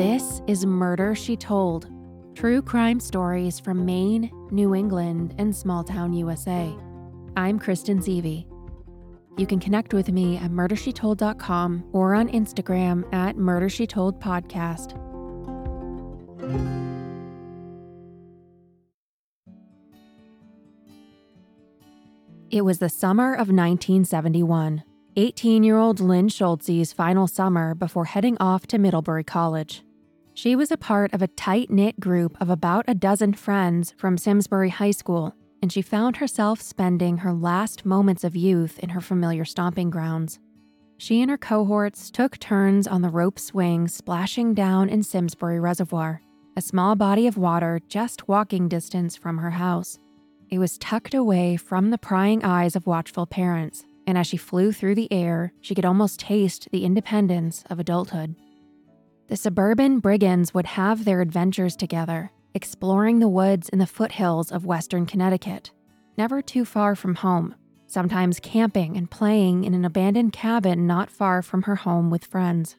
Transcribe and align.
This 0.00 0.40
is 0.46 0.64
Murder 0.64 1.14
She 1.14 1.36
Told 1.36 1.90
true 2.34 2.62
crime 2.62 2.98
stories 3.00 3.60
from 3.60 3.84
Maine, 3.84 4.30
New 4.50 4.74
England, 4.74 5.34
and 5.36 5.54
small 5.54 5.84
town 5.84 6.14
USA. 6.14 6.74
I'm 7.36 7.58
Kristen 7.58 7.98
Seavey. 7.98 8.46
You 9.36 9.46
can 9.46 9.60
connect 9.60 9.92
with 9.92 10.10
me 10.10 10.38
at 10.38 10.52
murdershetold.com 10.52 11.90
or 11.92 12.14
on 12.14 12.30
Instagram 12.30 13.04
at 13.12 13.36
murdershetoldpodcast. 13.36 14.96
It 22.50 22.62
was 22.62 22.78
the 22.78 22.88
summer 22.88 23.34
of 23.34 23.50
1971, 23.50 24.82
18 25.16 25.62
year 25.62 25.76
old 25.76 26.00
Lynn 26.00 26.30
Schulze's 26.30 26.94
final 26.94 27.26
summer 27.26 27.74
before 27.74 28.06
heading 28.06 28.38
off 28.40 28.66
to 28.68 28.78
Middlebury 28.78 29.24
College. 29.24 29.84
She 30.42 30.56
was 30.56 30.70
a 30.70 30.78
part 30.78 31.12
of 31.12 31.20
a 31.20 31.28
tight 31.28 31.68
knit 31.68 32.00
group 32.00 32.34
of 32.40 32.48
about 32.48 32.86
a 32.88 32.94
dozen 32.94 33.34
friends 33.34 33.92
from 33.98 34.16
Simsbury 34.16 34.70
High 34.70 34.92
School, 34.92 35.34
and 35.60 35.70
she 35.70 35.82
found 35.82 36.16
herself 36.16 36.62
spending 36.62 37.18
her 37.18 37.34
last 37.34 37.84
moments 37.84 38.24
of 38.24 38.34
youth 38.34 38.78
in 38.78 38.88
her 38.88 39.02
familiar 39.02 39.44
stomping 39.44 39.90
grounds. 39.90 40.40
She 40.96 41.20
and 41.20 41.30
her 41.30 41.36
cohorts 41.36 42.10
took 42.10 42.38
turns 42.38 42.86
on 42.86 43.02
the 43.02 43.10
rope 43.10 43.38
swing 43.38 43.86
splashing 43.86 44.54
down 44.54 44.88
in 44.88 45.02
Simsbury 45.02 45.60
Reservoir, 45.60 46.22
a 46.56 46.62
small 46.62 46.96
body 46.96 47.26
of 47.26 47.36
water 47.36 47.78
just 47.86 48.26
walking 48.26 48.66
distance 48.66 49.16
from 49.16 49.36
her 49.36 49.50
house. 49.50 49.98
It 50.48 50.58
was 50.58 50.78
tucked 50.78 51.12
away 51.12 51.58
from 51.58 51.90
the 51.90 51.98
prying 51.98 52.42
eyes 52.42 52.74
of 52.74 52.86
watchful 52.86 53.26
parents, 53.26 53.84
and 54.06 54.16
as 54.16 54.26
she 54.26 54.38
flew 54.38 54.72
through 54.72 54.94
the 54.94 55.12
air, 55.12 55.52
she 55.60 55.74
could 55.74 55.84
almost 55.84 56.18
taste 56.18 56.66
the 56.72 56.86
independence 56.86 57.62
of 57.68 57.78
adulthood. 57.78 58.36
The 59.30 59.36
suburban 59.36 60.00
brigands 60.00 60.52
would 60.54 60.66
have 60.66 61.04
their 61.04 61.20
adventures 61.20 61.76
together, 61.76 62.32
exploring 62.52 63.20
the 63.20 63.28
woods 63.28 63.68
in 63.68 63.78
the 63.78 63.86
foothills 63.86 64.50
of 64.50 64.66
western 64.66 65.06
Connecticut, 65.06 65.70
never 66.18 66.42
too 66.42 66.64
far 66.64 66.96
from 66.96 67.14
home, 67.14 67.54
sometimes 67.86 68.40
camping 68.40 68.96
and 68.96 69.08
playing 69.08 69.62
in 69.62 69.72
an 69.72 69.84
abandoned 69.84 70.32
cabin 70.32 70.84
not 70.84 71.12
far 71.12 71.42
from 71.42 71.62
her 71.62 71.76
home 71.76 72.10
with 72.10 72.24
friends. 72.24 72.74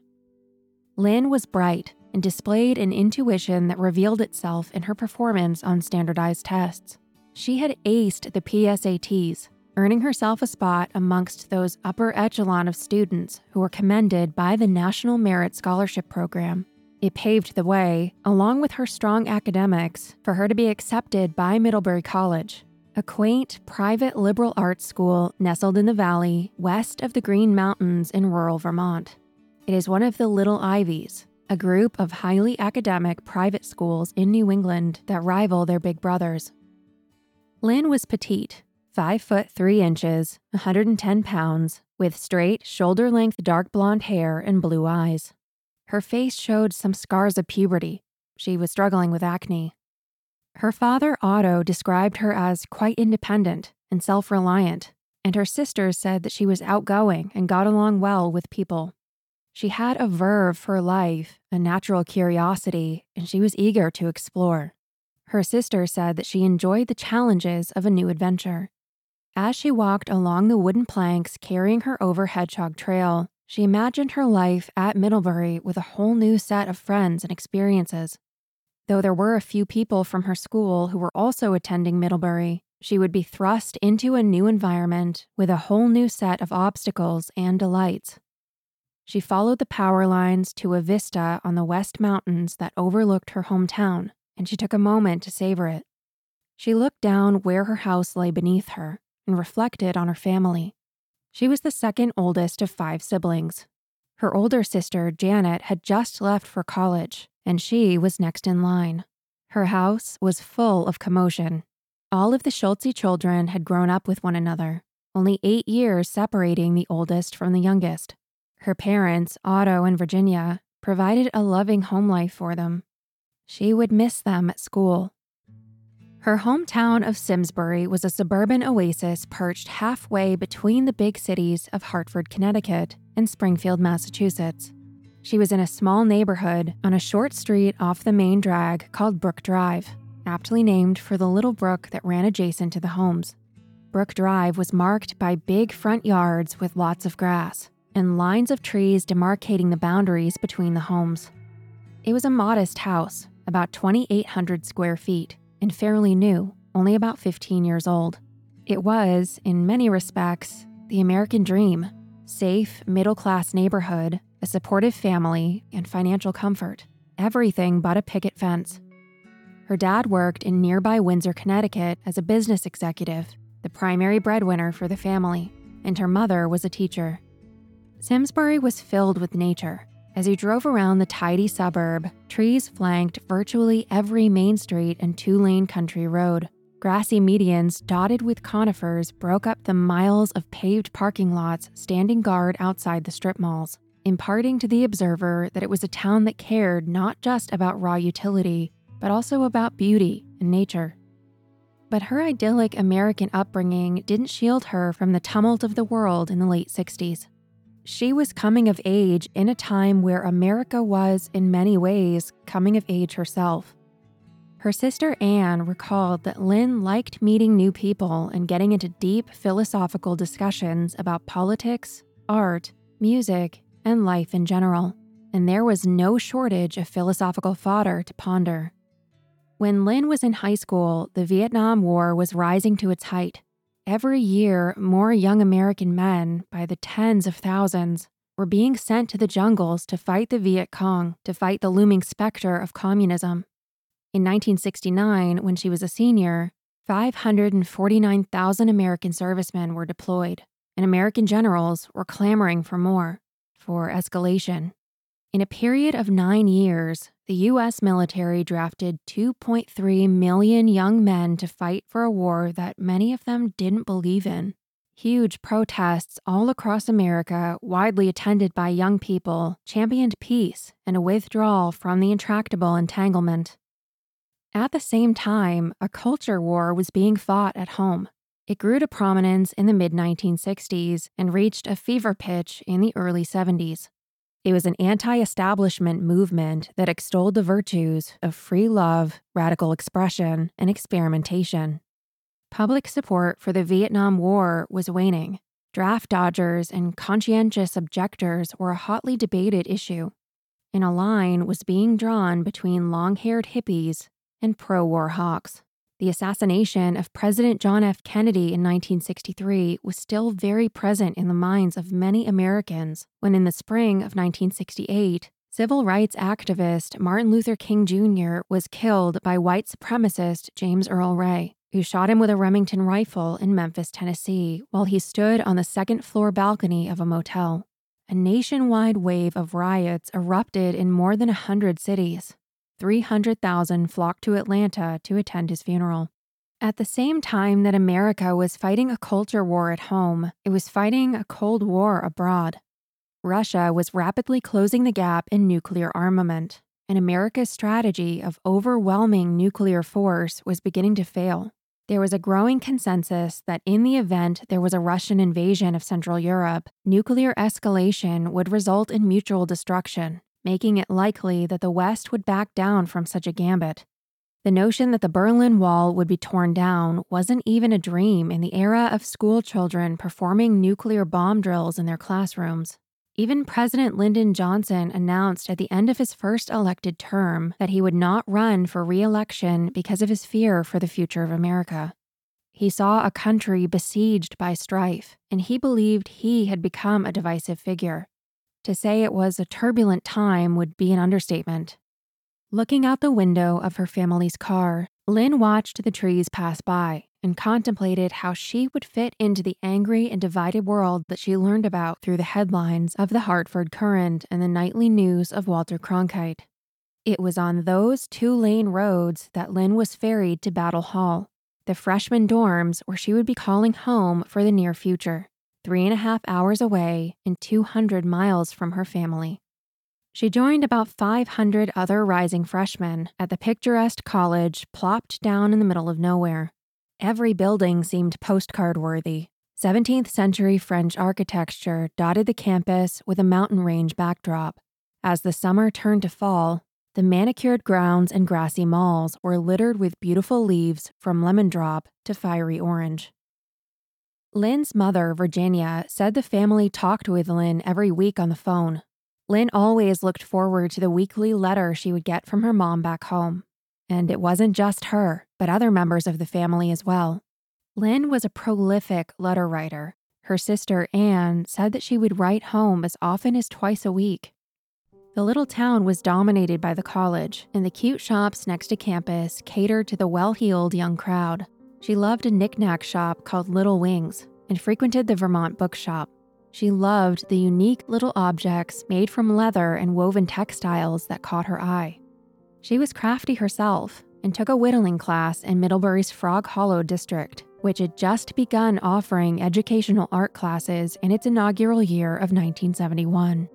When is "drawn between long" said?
301.95-303.15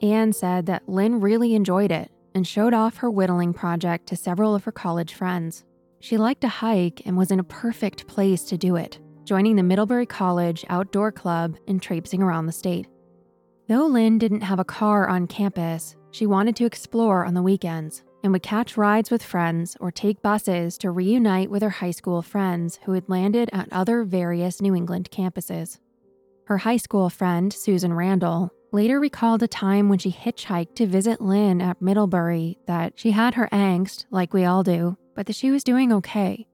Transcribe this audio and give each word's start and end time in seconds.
Anne 0.00 0.32
said 0.32 0.64
that 0.66 0.88
Lynn 0.88 1.20
really 1.20 1.54
enjoyed 1.54 1.92
it 1.92 2.10
and 2.34 2.46
showed 2.46 2.72
off 2.72 2.98
her 2.98 3.10
whittling 3.10 3.52
project 3.52 4.06
to 4.06 4.16
several 4.16 4.54
of 4.54 4.64
her 4.64 4.72
college 4.72 5.12
friends. 5.12 5.64
She 6.00 6.16
liked 6.16 6.42
to 6.42 6.48
hike 6.48 7.02
and 7.04 7.16
was 7.16 7.30
in 7.30 7.40
a 7.40 7.44
perfect 7.44 8.06
place 8.06 8.44
to 8.44 8.58
do 8.58 8.76
it, 8.76 8.98
joining 9.24 9.56
the 9.56 9.62
Middlebury 9.62 10.06
College 10.06 10.64
Outdoor 10.68 11.10
Club 11.10 11.56
and 11.66 11.82
traipsing 11.82 12.22
around 12.22 12.46
the 12.46 12.52
state. 12.52 12.86
Though 13.68 13.86
Lynn 13.86 14.18
didn't 14.18 14.42
have 14.42 14.60
a 14.60 14.64
car 14.64 15.08
on 15.08 15.26
campus, 15.26 15.96
she 16.12 16.26
wanted 16.26 16.54
to 16.56 16.64
explore 16.64 17.24
on 17.24 17.34
the 17.34 17.42
weekends 17.42 18.04
and 18.22 18.32
would 18.32 18.42
catch 18.42 18.76
rides 18.76 19.10
with 19.10 19.22
friends 19.22 19.76
or 19.80 19.90
take 19.90 20.22
buses 20.22 20.78
to 20.78 20.90
reunite 20.90 21.50
with 21.50 21.62
her 21.62 21.70
high 21.70 21.90
school 21.90 22.22
friends 22.22 22.78
who 22.84 22.92
had 22.92 23.08
landed 23.08 23.50
at 23.52 23.68
other 23.72 24.04
various 24.04 24.60
New 24.60 24.74
England 24.74 25.10
campuses. 25.10 25.78
Her 26.46 26.58
high 26.58 26.76
school 26.76 27.10
friend, 27.10 27.52
Susan 27.52 27.92
Randall, 27.92 28.50
later 28.72 29.00
recalled 29.00 29.42
a 29.42 29.48
time 29.48 29.88
when 29.88 29.98
she 29.98 30.12
hitchhiked 30.12 30.76
to 30.76 30.86
visit 30.86 31.20
Lynn 31.20 31.60
at 31.60 31.82
Middlebury 31.82 32.58
that 32.66 32.92
she 32.96 33.10
had 33.10 33.34
her 33.34 33.48
angst, 33.52 34.06
like 34.10 34.32
we 34.32 34.44
all 34.44 34.62
do, 34.62 34.96
but 35.16 35.26
that 35.26 35.34
she 35.34 35.50
was 35.50 35.64
doing 35.64 35.92
okay. 35.92 36.46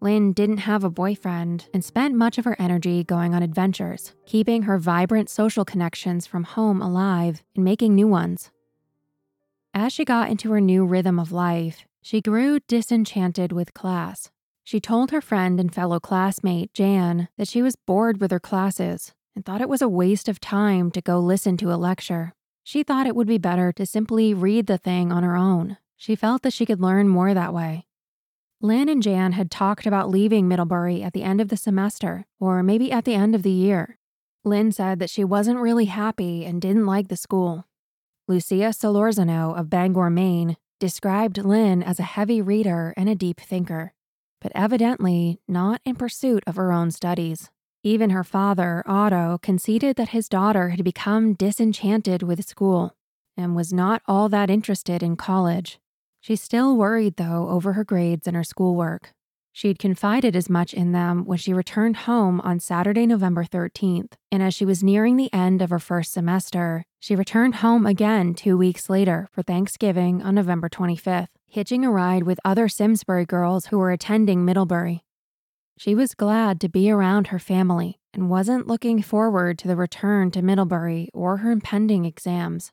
Lynn 0.00 0.32
didn't 0.32 0.58
have 0.58 0.82
a 0.82 0.90
boyfriend 0.90 1.68
and 1.72 1.84
spent 1.84 2.14
much 2.14 2.38
of 2.38 2.44
her 2.44 2.56
energy 2.58 3.04
going 3.04 3.34
on 3.34 3.42
adventures, 3.42 4.14
keeping 4.26 4.62
her 4.62 4.78
vibrant 4.78 5.30
social 5.30 5.64
connections 5.64 6.26
from 6.26 6.44
home 6.44 6.82
alive 6.82 7.42
and 7.54 7.64
making 7.64 7.94
new 7.94 8.08
ones. 8.08 8.50
As 9.72 9.92
she 9.92 10.04
got 10.04 10.30
into 10.30 10.50
her 10.52 10.60
new 10.60 10.84
rhythm 10.84 11.18
of 11.18 11.32
life, 11.32 11.84
she 12.02 12.20
grew 12.20 12.60
disenchanted 12.60 13.52
with 13.52 13.74
class. 13.74 14.30
She 14.64 14.80
told 14.80 15.10
her 15.10 15.20
friend 15.20 15.60
and 15.60 15.74
fellow 15.74 16.00
classmate, 16.00 16.72
Jan, 16.74 17.28
that 17.38 17.48
she 17.48 17.62
was 17.62 17.76
bored 17.76 18.20
with 18.20 18.30
her 18.30 18.40
classes 18.40 19.12
and 19.34 19.44
thought 19.44 19.60
it 19.60 19.68
was 19.68 19.82
a 19.82 19.88
waste 19.88 20.28
of 20.28 20.40
time 20.40 20.90
to 20.90 21.00
go 21.00 21.20
listen 21.20 21.56
to 21.58 21.72
a 21.72 21.76
lecture. 21.76 22.32
She 22.64 22.82
thought 22.82 23.06
it 23.06 23.14
would 23.14 23.28
be 23.28 23.38
better 23.38 23.72
to 23.72 23.86
simply 23.86 24.34
read 24.34 24.66
the 24.66 24.78
thing 24.78 25.12
on 25.12 25.22
her 25.22 25.36
own. 25.36 25.76
She 25.96 26.16
felt 26.16 26.42
that 26.42 26.52
she 26.52 26.66
could 26.66 26.80
learn 26.80 27.08
more 27.08 27.32
that 27.32 27.54
way. 27.54 27.86
Lynn 28.66 28.88
and 28.88 29.00
Jan 29.00 29.30
had 29.30 29.48
talked 29.48 29.86
about 29.86 30.10
leaving 30.10 30.48
Middlebury 30.48 31.00
at 31.00 31.12
the 31.12 31.22
end 31.22 31.40
of 31.40 31.50
the 31.50 31.56
semester, 31.56 32.26
or 32.40 32.64
maybe 32.64 32.90
at 32.90 33.04
the 33.04 33.14
end 33.14 33.36
of 33.36 33.44
the 33.44 33.50
year. 33.50 33.96
Lynn 34.42 34.72
said 34.72 34.98
that 34.98 35.08
she 35.08 35.22
wasn't 35.22 35.60
really 35.60 35.84
happy 35.84 36.44
and 36.44 36.60
didn't 36.60 36.84
like 36.84 37.06
the 37.06 37.16
school. 37.16 37.68
Lucia 38.26 38.72
Solorzano 38.72 39.56
of 39.56 39.70
Bangor, 39.70 40.10
Maine, 40.10 40.56
described 40.80 41.38
Lynn 41.38 41.80
as 41.80 42.00
a 42.00 42.10
heavy 42.16 42.42
reader 42.42 42.92
and 42.96 43.08
a 43.08 43.14
deep 43.14 43.40
thinker, 43.40 43.92
but 44.40 44.50
evidently 44.52 45.38
not 45.46 45.80
in 45.84 45.94
pursuit 45.94 46.42
of 46.44 46.56
her 46.56 46.72
own 46.72 46.90
studies. 46.90 47.50
Even 47.84 48.10
her 48.10 48.24
father, 48.24 48.82
Otto, 48.84 49.38
conceded 49.42 49.94
that 49.94 50.08
his 50.08 50.28
daughter 50.28 50.70
had 50.70 50.82
become 50.82 51.34
disenchanted 51.34 52.24
with 52.24 52.44
school 52.44 52.96
and 53.36 53.54
was 53.54 53.72
not 53.72 54.02
all 54.08 54.28
that 54.28 54.50
interested 54.50 55.04
in 55.04 55.14
college. 55.14 55.78
She 56.26 56.34
still 56.34 56.76
worried, 56.76 57.18
though, 57.18 57.50
over 57.50 57.74
her 57.74 57.84
grades 57.84 58.26
and 58.26 58.34
her 58.34 58.42
schoolwork. 58.42 59.12
She'd 59.52 59.78
confided 59.78 60.34
as 60.34 60.50
much 60.50 60.74
in 60.74 60.90
them 60.90 61.24
when 61.24 61.38
she 61.38 61.52
returned 61.52 61.98
home 61.98 62.40
on 62.40 62.58
Saturday, 62.58 63.06
November 63.06 63.44
13th, 63.44 64.14
and 64.32 64.42
as 64.42 64.52
she 64.52 64.64
was 64.64 64.82
nearing 64.82 65.16
the 65.16 65.32
end 65.32 65.62
of 65.62 65.70
her 65.70 65.78
first 65.78 66.12
semester, 66.12 66.82
she 66.98 67.14
returned 67.14 67.54
home 67.62 67.86
again 67.86 68.34
two 68.34 68.58
weeks 68.58 68.90
later 68.90 69.28
for 69.30 69.44
Thanksgiving 69.44 70.20
on 70.20 70.34
November 70.34 70.68
25th, 70.68 71.28
hitching 71.46 71.84
a 71.84 71.92
ride 71.92 72.24
with 72.24 72.40
other 72.44 72.66
Simsbury 72.66 73.24
girls 73.24 73.66
who 73.66 73.78
were 73.78 73.92
attending 73.92 74.44
Middlebury. 74.44 75.04
She 75.78 75.94
was 75.94 76.16
glad 76.16 76.60
to 76.60 76.68
be 76.68 76.90
around 76.90 77.28
her 77.28 77.38
family 77.38 78.00
and 78.12 78.28
wasn't 78.28 78.66
looking 78.66 79.00
forward 79.00 79.60
to 79.60 79.68
the 79.68 79.76
return 79.76 80.32
to 80.32 80.42
Middlebury 80.42 81.08
or 81.14 81.36
her 81.36 81.52
impending 81.52 82.04
exams. 82.04 82.72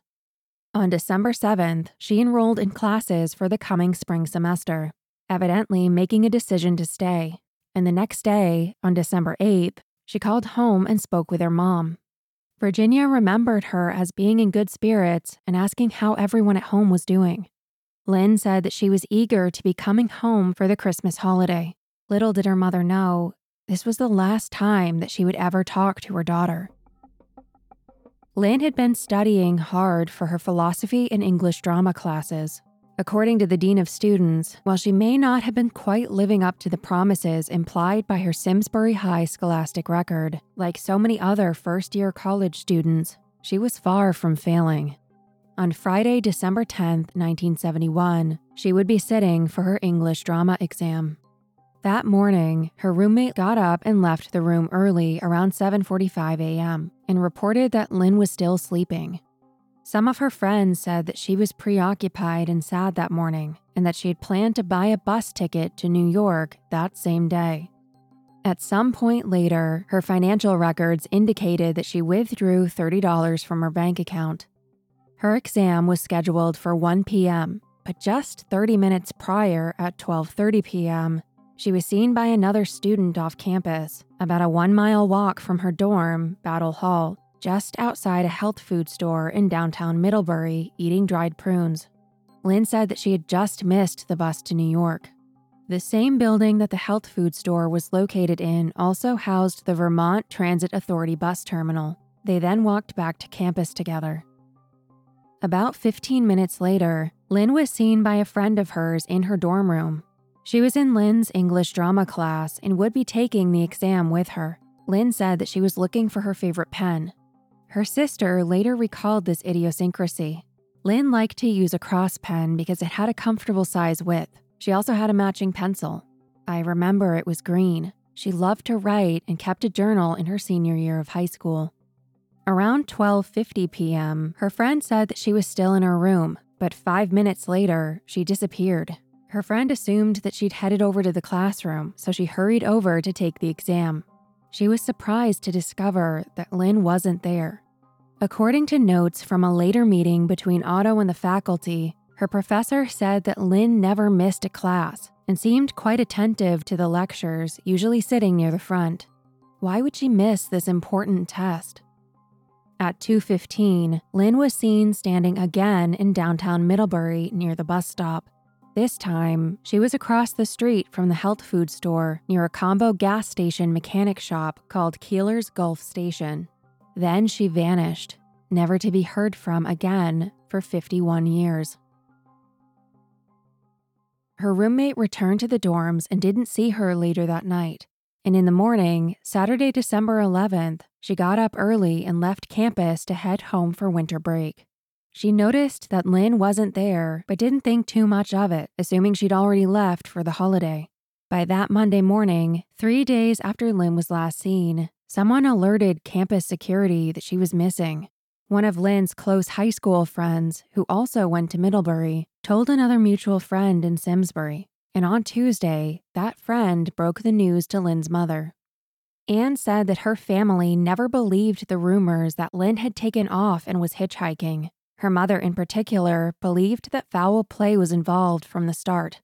On 0.74 0.90
December 0.90 1.34
7th, 1.34 1.90
she 1.98 2.20
enrolled 2.20 2.58
in 2.58 2.72
classes 2.72 3.34
for 3.34 3.48
the 3.48 3.58
coming 3.58 3.94
spring 3.94 4.26
semester 4.26 4.92
evidently 5.30 5.90
making 5.90 6.26
a 6.26 6.30
decision 6.30 6.76
to 6.78 6.86
stay. 6.86 7.40
And 7.76 7.88
the 7.88 7.92
next 7.92 8.24
day, 8.24 8.76
on 8.84 8.94
December 8.94 9.36
8th, 9.40 9.80
she 10.06 10.20
called 10.20 10.46
home 10.58 10.86
and 10.86 11.02
spoke 11.02 11.32
with 11.32 11.42
her 11.42 11.50
mom. 11.50 11.98
Virginia 12.60 13.08
remembered 13.08 13.66
her 13.66 13.90
as 13.90 14.12
being 14.12 14.40
in 14.40 14.52
good 14.52 14.70
spirits 14.70 15.38
and 15.48 15.56
asking 15.56 15.90
how 15.90 16.14
everyone 16.14 16.58
at 16.58 16.64
home 16.64 16.90
was 16.90 17.06
doing. 17.06 17.48
Lynn 18.06 18.38
said 18.38 18.64
that 18.64 18.74
she 18.74 18.90
was 18.90 19.06
eager 19.10 19.50
to 19.50 19.64
be 19.64 19.74
coming 19.74 20.10
home 20.10 20.54
for 20.54 20.68
the 20.68 20.76
Christmas 20.76 21.18
holiday. 21.18 21.74
Little 22.10 22.34
did 22.34 22.46
her 22.46 22.56
mother 22.56 22.84
know, 22.84 23.34
this 23.68 23.86
was 23.86 23.98
the 23.98 24.10
last 24.10 24.52
time 24.52 25.00
that 25.00 25.10
she 25.10 25.26
would 25.26 25.36
ever 25.36 25.64
talk 25.64 26.02
to 26.02 26.14
her 26.16 26.24
daughter. 26.24 26.70
Lynn 28.36 28.62
had 28.62 28.76
been 28.76 28.96
studying 28.96 29.60
hard 29.60 30.10
for 30.10 30.28
her 30.28 30.40
philosophy 30.40 31.12
and 31.12 31.24
English 31.24 31.62
drama 31.62 31.94
classes, 31.94 32.62
According 33.00 33.40
to 33.40 33.48
the 33.48 33.58
Dean 33.58 33.80
of 33.80 33.90
Students, 33.90 34.58
while 34.64 34.78
she 34.78 34.92
may 34.92 35.18
not 35.18 35.42
have 35.42 35.56
been 35.56 35.72
quite 35.72 36.12
living 36.12 36.44
up 36.44 36.60
to 36.60 36.70
the 36.70 36.78
promises 36.78 37.50
implied 37.50 38.06
by 38.06 38.20
her 38.20 38.32
Simsbury 38.32 38.94
High 38.94 39.26
scholastic 39.26 39.90
record, 39.90 40.40
like 40.56 40.78
so 40.78 41.00
many 41.00 41.20
other 41.20 41.56
first 41.56 41.96
year 41.96 42.12
college 42.12 42.60
students, 42.60 43.18
she 43.42 43.58
was 43.58 43.80
far 43.80 44.14
from 44.14 44.36
failing. 44.36 44.96
On 45.58 45.72
Friday, 45.72 46.22
December 46.22 46.66
10, 46.66 46.98
1971, 47.14 48.38
she 48.54 48.72
would 48.72 48.86
be 48.86 49.00
sitting 49.00 49.48
for 49.48 49.64
her 49.64 49.80
English 49.82 50.24
drama 50.24 50.56
exam. 50.60 51.18
That 51.84 52.06
morning, 52.06 52.72
her 52.78 52.94
roommate 52.94 53.36
got 53.36 53.58
up 53.58 53.82
and 53.84 54.02
left 54.02 54.32
the 54.32 54.42
room 54.42 54.70
early 54.72 55.20
around 55.22 55.52
7:45 55.52 56.40
a.m. 56.40 56.92
and 57.10 57.22
reported 57.22 57.74
that 57.74 57.92
Lynn 57.92 58.18
was 58.18 58.32
still 58.32 58.58
sleeping. 58.58 59.20
Some 59.84 60.08
of 60.08 60.20
her 60.20 60.30
friends 60.30 60.80
said 60.80 61.08
that 61.08 61.18
she 61.18 61.36
was 61.36 61.52
preoccupied 61.52 62.48
and 62.48 62.64
sad 62.64 62.96
that 62.96 63.12
morning, 63.12 63.58
and 63.76 63.86
that 63.86 63.98
she 63.98 64.08
had 64.08 64.22
planned 64.22 64.56
to 64.56 64.64
buy 64.64 64.86
a 64.86 64.98
bus 64.98 65.34
ticket 65.34 65.76
to 65.76 65.90
New 65.90 66.08
York 66.08 66.58
that 66.72 66.96
same 66.96 67.28
day. 67.28 67.70
At 68.46 68.62
some 68.62 68.94
point 68.94 69.30
later, 69.30 69.86
her 69.90 70.02
financial 70.02 70.58
records 70.58 71.06
indicated 71.12 71.76
that 71.76 71.86
she 71.86 72.02
withdrew 72.02 72.68
$30 72.68 73.44
from 73.44 73.62
her 73.62 73.70
bank 73.70 74.00
account. 74.00 74.48
Her 75.18 75.36
exam 75.36 75.88
was 75.88 76.00
scheduled 76.00 76.56
for 76.56 76.74
1 76.78 77.04
p.m., 77.04 77.60
but 77.84 78.00
just 78.00 78.46
30 78.50 78.78
minutes 78.78 79.12
prior 79.12 79.76
at 79.78 79.98
12:30 79.98 80.64
p.m., 80.64 81.22
she 81.56 81.72
was 81.72 81.86
seen 81.86 82.14
by 82.14 82.26
another 82.26 82.66
student 82.66 83.18
off 83.18 83.38
campus, 83.38 84.04
about 84.20 84.42
a 84.42 84.46
1-mile 84.46 85.08
walk 85.08 85.40
from 85.40 85.60
her 85.60 85.72
dorm, 85.72 86.38
Battell 86.44 86.74
Hall, 86.74 87.18
just 87.40 87.78
outside 87.78 88.26
a 88.26 88.30
health 88.30 88.60
food 88.60 88.90
store 88.90 89.30
in 89.30 89.50
downtown 89.50 90.02
Middlebury 90.02 90.72
eating 90.78 91.06
dried 91.06 91.38
prunes. 91.38 91.88
Lynn 92.44 92.66
said 92.66 92.90
that 92.90 92.98
she 92.98 93.12
had 93.12 93.28
just 93.28 93.64
missed 93.64 94.08
the 94.08 94.16
bus 94.16 94.42
to 94.44 94.54
New 94.54 94.70
York. 94.70 95.10
The 95.70 95.80
same 95.80 96.18
building 96.18 96.58
that 96.58 96.72
the 96.72 96.78
health 96.78 97.08
food 97.08 97.36
store 97.36 97.70
was 97.70 97.94
located 97.94 98.42
in 98.42 98.74
also 98.76 99.16
housed 99.16 99.66
the 99.66 99.76
Vermont 99.76 100.30
Transit 100.30 100.72
Authority 100.74 101.16
bus 101.16 101.44
terminal. 101.44 101.98
They 102.26 102.40
then 102.40 102.64
walked 102.64 102.96
back 102.96 103.18
to 103.20 103.28
campus 103.28 103.74
together. 103.74 104.26
About 105.42 105.76
15 105.76 106.26
minutes 106.26 106.62
later, 106.62 107.12
Lynn 107.30 107.54
was 107.54 107.70
seen 107.70 108.04
by 108.04 108.16
a 108.16 108.26
friend 108.26 108.60
of 108.60 108.72
hers 108.72 109.06
in 109.06 109.24
her 109.24 109.36
dorm 109.38 109.70
room. 109.70 110.04
She 110.44 110.62
was 110.62 110.76
in 110.76 110.94
Lynn's 110.94 111.32
English 111.34 111.74
drama 111.74 112.06
class 112.06 112.60
and 112.62 112.78
would 112.78 112.94
be 112.94 113.06
taking 113.06 113.52
the 113.52 113.64
exam 113.64 114.10
with 114.10 114.30
her. 114.30 114.60
Lynn 114.88 115.12
said 115.12 115.40
that 115.40 115.48
she 115.48 115.62
was 115.62 115.78
looking 115.78 116.10
for 116.10 116.22
her 116.22 116.34
favorite 116.34 116.72
pen, 116.72 117.14
her 117.74 117.84
sister 117.84 118.44
later 118.44 118.76
recalled 118.76 119.26
this 119.26 119.42
idiosyncrasy. 119.44 120.46
Lynn 120.84 121.10
liked 121.10 121.38
to 121.38 121.50
use 121.50 121.74
a 121.74 121.80
cross 121.80 122.20
pen 122.20 122.56
because 122.56 122.84
it 122.84 123.00
had 123.00 123.10
a 123.10 123.16
comfortable 123.16 123.66
size 123.66 124.04
width. 124.04 124.30
She 124.60 124.72
also 124.72 124.94
had 124.94 125.10
a 125.10 125.14
matching 125.14 125.52
pencil. 125.52 126.06
I 126.48 126.60
remember 126.60 127.16
it 127.16 127.26
was 127.26 127.42
green. 127.42 127.92
She 128.14 128.32
loved 128.32 128.66
to 128.66 128.78
write 128.78 129.24
and 129.28 129.40
kept 129.40 129.64
a 129.64 129.72
journal 129.72 130.14
in 130.14 130.28
her 130.28 130.38
senior 130.38 130.76
year 130.76 131.00
of 131.00 131.10
high 131.10 131.26
school. 131.26 131.74
Around 132.46 132.86
12:50 132.86 133.72
p.m., 133.72 134.36
her 134.38 134.52
friend 134.52 134.84
said 134.84 135.08
that 135.08 135.18
she 135.18 135.34
was 135.34 135.48
still 135.48 135.74
in 135.74 135.82
her 135.82 135.98
room, 135.98 136.38
but 136.60 136.76
5 136.76 137.12
minutes 137.12 137.48
later, 137.48 138.04
she 138.06 138.24
disappeared. 138.24 138.98
Her 139.34 139.42
friend 139.42 139.72
assumed 139.72 140.18
that 140.18 140.36
she'd 140.36 140.54
headed 140.54 140.80
over 140.80 141.02
to 141.02 141.12
the 141.12 141.20
classroom, 141.20 141.96
so 141.96 142.12
she 142.12 142.26
hurried 142.26 142.64
over 142.64 143.02
to 143.02 143.12
take 143.12 143.40
the 143.40 143.50
exam. 143.50 144.04
She 144.52 144.68
was 144.68 144.80
surprised 144.80 145.42
to 145.42 145.52
discover 145.52 146.24
that 146.36 146.54
Lynn 146.54 146.84
wasn't 146.84 147.24
there. 147.24 147.64
According 148.22 148.68
to 148.68 148.78
notes 148.78 149.24
from 149.24 149.44
a 149.44 149.52
later 149.52 149.86
meeting 149.86 150.28
between 150.28 150.62
Otto 150.62 151.00
and 151.00 151.10
the 151.10 151.16
faculty, 151.16 151.96
her 152.18 152.28
professor 152.28 152.86
said 152.86 153.24
that 153.24 153.42
Lynn 153.42 153.82
never 153.82 154.08
missed 154.12 154.46
a 154.46 154.50
class 154.50 155.10
and 155.28 155.40
seemed 155.40 155.74
quite 155.74 156.00
attentive 156.00 156.64
to 156.66 156.78
the 156.78 156.88
lectures, 156.88 157.60
usually 157.64 158.02
sitting 158.02 158.36
near 158.36 158.52
the 158.52 158.60
front. 158.60 159.08
Why 159.62 159.82
would 159.82 159.96
she 159.96 160.10
miss 160.10 160.46
this 160.46 160.68
important 160.68 161.28
test? 161.28 161.82
At 162.80 163.00
2:15, 163.00 164.00
Lynn 164.14 164.38
was 164.38 164.54
seen 164.54 164.94
standing 164.94 165.40
again 165.40 165.96
in 165.96 166.14
downtown 166.14 166.68
Middlebury 166.68 167.32
near 167.34 167.56
the 167.56 167.64
bus 167.64 167.88
stop. 167.88 168.30
This 168.76 168.98
time, 168.98 169.60
she 169.62 169.78
was 169.78 169.94
across 169.94 170.34
the 170.34 170.48
street 170.48 170.88
from 170.90 171.08
the 171.08 171.14
health 171.14 171.44
food 171.44 171.70
store 171.70 172.24
near 172.28 172.44
a 172.44 172.50
combo 172.50 172.92
gas 172.92 173.30
station 173.30 173.72
mechanic 173.72 174.20
shop 174.20 174.60
called 174.68 175.00
Keeler's 175.00 175.52
Gulf 175.52 175.80
Station. 175.80 176.48
Then 176.96 177.28
she 177.28 177.48
vanished, 177.48 178.18
never 178.50 178.80
to 178.80 178.90
be 178.90 179.04
heard 179.04 179.36
from 179.36 179.68
again 179.68 180.32
for 180.50 180.60
51 180.60 181.28
years. 181.28 181.78
Her 184.38 184.56
roommate 184.56 184.98
returned 184.98 185.42
to 185.42 185.48
the 185.48 185.60
dorms 185.60 186.08
and 186.10 186.20
didn't 186.20 186.48
see 186.48 186.72
her 186.72 186.96
later 186.96 187.28
that 187.28 187.46
night. 187.46 187.86
And 188.26 188.36
in 188.36 188.46
the 188.46 188.52
morning, 188.52 189.18
Saturday, 189.22 189.72
December 189.72 190.20
11th, 190.20 190.82
she 191.00 191.14
got 191.14 191.38
up 191.38 191.54
early 191.56 192.06
and 192.06 192.20
left 192.20 192.50
campus 192.50 193.06
to 193.06 193.14
head 193.14 193.42
home 193.42 193.72
for 193.72 193.88
winter 193.88 194.18
break. 194.18 194.66
She 195.16 195.32
noticed 195.32 195.92
that 195.92 196.08
Lynn 196.08 196.40
wasn't 196.40 196.74
there, 196.74 197.24
but 197.28 197.38
didn't 197.38 197.62
think 197.62 197.86
too 197.86 198.08
much 198.08 198.34
of 198.34 198.52
it, 198.52 198.72
assuming 198.80 199.14
she'd 199.14 199.32
already 199.32 199.68
left 199.68 200.08
for 200.08 200.24
the 200.24 200.32
holiday. 200.32 200.90
By 201.30 201.46
that 201.46 201.70
Monday 201.70 202.02
morning, 202.02 202.64
three 202.78 203.06
days 203.06 203.40
after 203.44 203.72
Lynn 203.72 203.96
was 203.96 204.10
last 204.10 204.40
seen, 204.40 204.90
someone 205.08 205.46
alerted 205.46 206.04
campus 206.04 206.48
security 206.48 207.12
that 207.12 207.24
she 207.24 207.38
was 207.38 207.54
missing. 207.54 208.10
One 208.48 208.66
of 208.66 208.78
Lynn's 208.78 209.14
close 209.14 209.50
high 209.50 209.70
school 209.70 210.06
friends, 210.06 210.64
who 210.74 210.86
also 210.90 211.28
went 211.28 211.52
to 211.52 211.60
Middlebury, 211.60 212.28
told 212.44 212.68
another 212.68 212.98
mutual 212.98 213.40
friend 213.40 213.86
in 213.86 213.98
Simsbury. 213.98 214.68
And 214.96 215.06
on 215.06 215.24
Tuesday, 215.24 216.02
that 216.16 216.40
friend 216.40 216.96
broke 216.96 217.22
the 217.22 217.32
news 217.32 217.68
to 217.68 217.80
Lynn's 217.80 218.10
mother. 218.10 218.56
Anne 219.28 219.58
said 219.58 219.86
that 219.88 220.00
her 220.00 220.16
family 220.16 220.76
never 220.76 221.08
believed 221.08 221.68
the 221.68 221.78
rumors 221.78 222.36
that 222.36 222.54
Lynn 222.54 222.78
had 222.78 222.96
taken 222.96 223.28
off 223.28 223.64
and 223.68 223.80
was 223.80 223.94
hitchhiking. 223.94 224.70
Her 225.04 225.10
mother, 225.10 225.38
in 225.38 225.54
particular, 225.54 226.34
believed 226.40 226.92
that 226.92 227.12
foul 227.12 227.44
play 227.44 227.76
was 227.76 227.92
involved 227.92 228.46
from 228.46 228.68
the 228.68 228.74
start. 228.74 229.20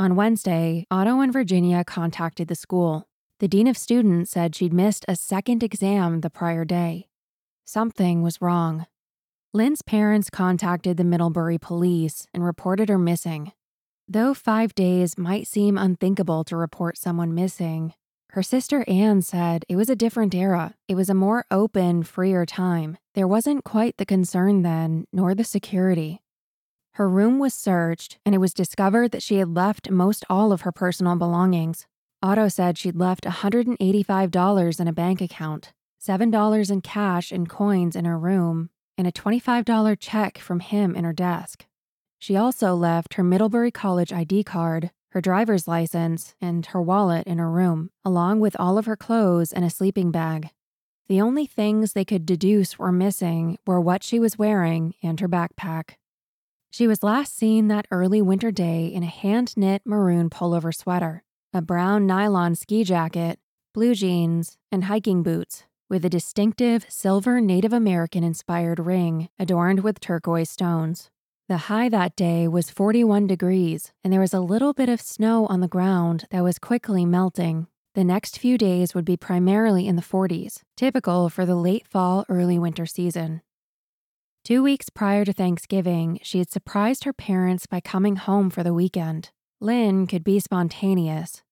On 0.00 0.16
Wednesday, 0.16 0.86
Otto 0.90 1.20
and 1.20 1.30
Virginia 1.30 1.84
contacted 1.84 2.48
the 2.48 2.54
school. 2.54 3.06
The 3.38 3.48
dean 3.48 3.66
of 3.66 3.76
students 3.76 4.30
said 4.30 4.56
she'd 4.56 4.72
missed 4.72 5.04
a 5.06 5.14
second 5.14 5.62
exam 5.62 6.22
the 6.22 6.30
prior 6.30 6.64
day. 6.64 7.08
Something 7.66 8.22
was 8.22 8.40
wrong. 8.40 8.86
Lynn's 9.52 9.82
parents 9.82 10.30
contacted 10.30 10.96
the 10.96 11.04
Middlebury 11.04 11.58
police 11.58 12.26
and 12.32 12.42
reported 12.42 12.88
her 12.88 12.96
missing. 12.98 13.52
Though 14.08 14.32
five 14.32 14.74
days 14.74 15.18
might 15.18 15.46
seem 15.46 15.76
unthinkable 15.76 16.44
to 16.44 16.56
report 16.56 16.96
someone 16.96 17.34
missing, 17.34 17.92
her 18.38 18.42
sister 18.44 18.84
Anne 18.86 19.20
said 19.20 19.64
it 19.68 19.74
was 19.74 19.90
a 19.90 19.96
different 19.96 20.32
era. 20.32 20.76
It 20.86 20.94
was 20.94 21.10
a 21.10 21.14
more 21.14 21.44
open, 21.50 22.04
freer 22.04 22.46
time. 22.46 22.96
There 23.14 23.26
wasn't 23.26 23.64
quite 23.64 23.96
the 23.96 24.06
concern 24.06 24.62
then, 24.62 25.06
nor 25.12 25.34
the 25.34 25.42
security. 25.42 26.22
Her 26.92 27.08
room 27.08 27.40
was 27.40 27.52
searched, 27.52 28.20
and 28.24 28.36
it 28.36 28.38
was 28.38 28.54
discovered 28.54 29.10
that 29.10 29.24
she 29.24 29.38
had 29.38 29.56
left 29.56 29.90
most 29.90 30.24
all 30.30 30.52
of 30.52 30.60
her 30.60 30.70
personal 30.70 31.16
belongings. 31.16 31.88
Otto 32.22 32.46
said 32.46 32.78
she'd 32.78 32.94
left 32.94 33.24
$185 33.24 34.80
in 34.80 34.86
a 34.86 34.92
bank 34.92 35.20
account, 35.20 35.72
$7 36.00 36.70
in 36.70 36.80
cash 36.80 37.32
and 37.32 37.48
coins 37.48 37.96
in 37.96 38.04
her 38.04 38.16
room, 38.16 38.70
and 38.96 39.08
a 39.08 39.10
$25 39.10 39.98
check 39.98 40.38
from 40.38 40.60
him 40.60 40.94
in 40.94 41.02
her 41.02 41.12
desk. 41.12 41.66
She 42.20 42.36
also 42.36 42.76
left 42.76 43.14
her 43.14 43.24
Middlebury 43.24 43.72
College 43.72 44.12
ID 44.12 44.44
card, 44.44 44.92
her 45.10 45.20
driver's 45.20 45.66
license, 45.66 46.34
and 46.40 46.66
her 46.66 46.82
wallet 46.82 47.26
in 47.26 47.38
her 47.38 47.50
room, 47.50 47.90
along 48.04 48.40
with 48.40 48.56
all 48.58 48.78
of 48.78 48.86
her 48.86 48.96
clothes 48.96 49.52
and 49.52 49.64
a 49.64 49.70
sleeping 49.70 50.10
bag. 50.10 50.50
The 51.08 51.20
only 51.20 51.46
things 51.46 51.92
they 51.92 52.04
could 52.04 52.26
deduce 52.26 52.78
were 52.78 52.92
missing 52.92 53.58
were 53.66 53.80
what 53.80 54.02
she 54.02 54.20
was 54.20 54.38
wearing 54.38 54.94
and 55.02 55.18
her 55.20 55.28
backpack. 55.28 55.94
She 56.70 56.86
was 56.86 57.02
last 57.02 57.34
seen 57.34 57.68
that 57.68 57.86
early 57.90 58.20
winter 58.20 58.50
day 58.50 58.86
in 58.86 59.02
a 59.02 59.06
hand 59.06 59.56
knit 59.56 59.82
maroon 59.86 60.28
pullover 60.28 60.74
sweater, 60.74 61.24
a 61.54 61.62
brown 61.62 62.06
nylon 62.06 62.54
ski 62.54 62.84
jacket, 62.84 63.38
blue 63.72 63.94
jeans, 63.94 64.58
and 64.70 64.84
hiking 64.84 65.22
boots, 65.22 65.64
with 65.88 66.04
a 66.04 66.10
distinctive 66.10 66.84
silver 66.90 67.40
Native 67.40 67.72
American 67.72 68.22
inspired 68.22 68.78
ring 68.78 69.30
adorned 69.38 69.80
with 69.80 70.00
turquoise 70.00 70.50
stones. 70.50 71.10
The 71.48 71.68
high 71.72 71.88
that 71.88 72.14
day 72.14 72.46
was 72.46 72.68
41 72.68 73.26
degrees, 73.26 73.90
and 74.04 74.12
there 74.12 74.20
was 74.20 74.34
a 74.34 74.40
little 74.40 74.74
bit 74.74 74.90
of 74.90 75.00
snow 75.00 75.46
on 75.46 75.60
the 75.60 75.66
ground 75.66 76.26
that 76.30 76.42
was 76.44 76.58
quickly 76.58 77.06
melting. 77.06 77.68
The 77.94 78.04
next 78.04 78.38
few 78.38 78.58
days 78.58 78.94
would 78.94 79.06
be 79.06 79.16
primarily 79.16 79.86
in 79.86 79.96
the 79.96 80.02
40s, 80.02 80.60
typical 80.76 81.30
for 81.30 81.46
the 81.46 81.54
late 81.54 81.86
fall, 81.86 82.26
early 82.28 82.58
winter 82.58 82.84
season. 82.84 83.40
Two 84.44 84.62
weeks 84.62 84.90
prior 84.90 85.24
to 85.24 85.32
Thanksgiving, 85.32 86.20
she 86.22 86.38
had 86.38 86.50
surprised 86.50 87.04
her 87.04 87.14
parents 87.14 87.64
by 87.64 87.80
coming 87.80 88.16
home 88.16 88.50
for 88.50 88.62
the 88.62 88.74
weekend. 88.74 89.30
Lynn 89.58 90.06
could 90.06 90.24
be 90.24 90.40
spontaneous. 90.40 91.42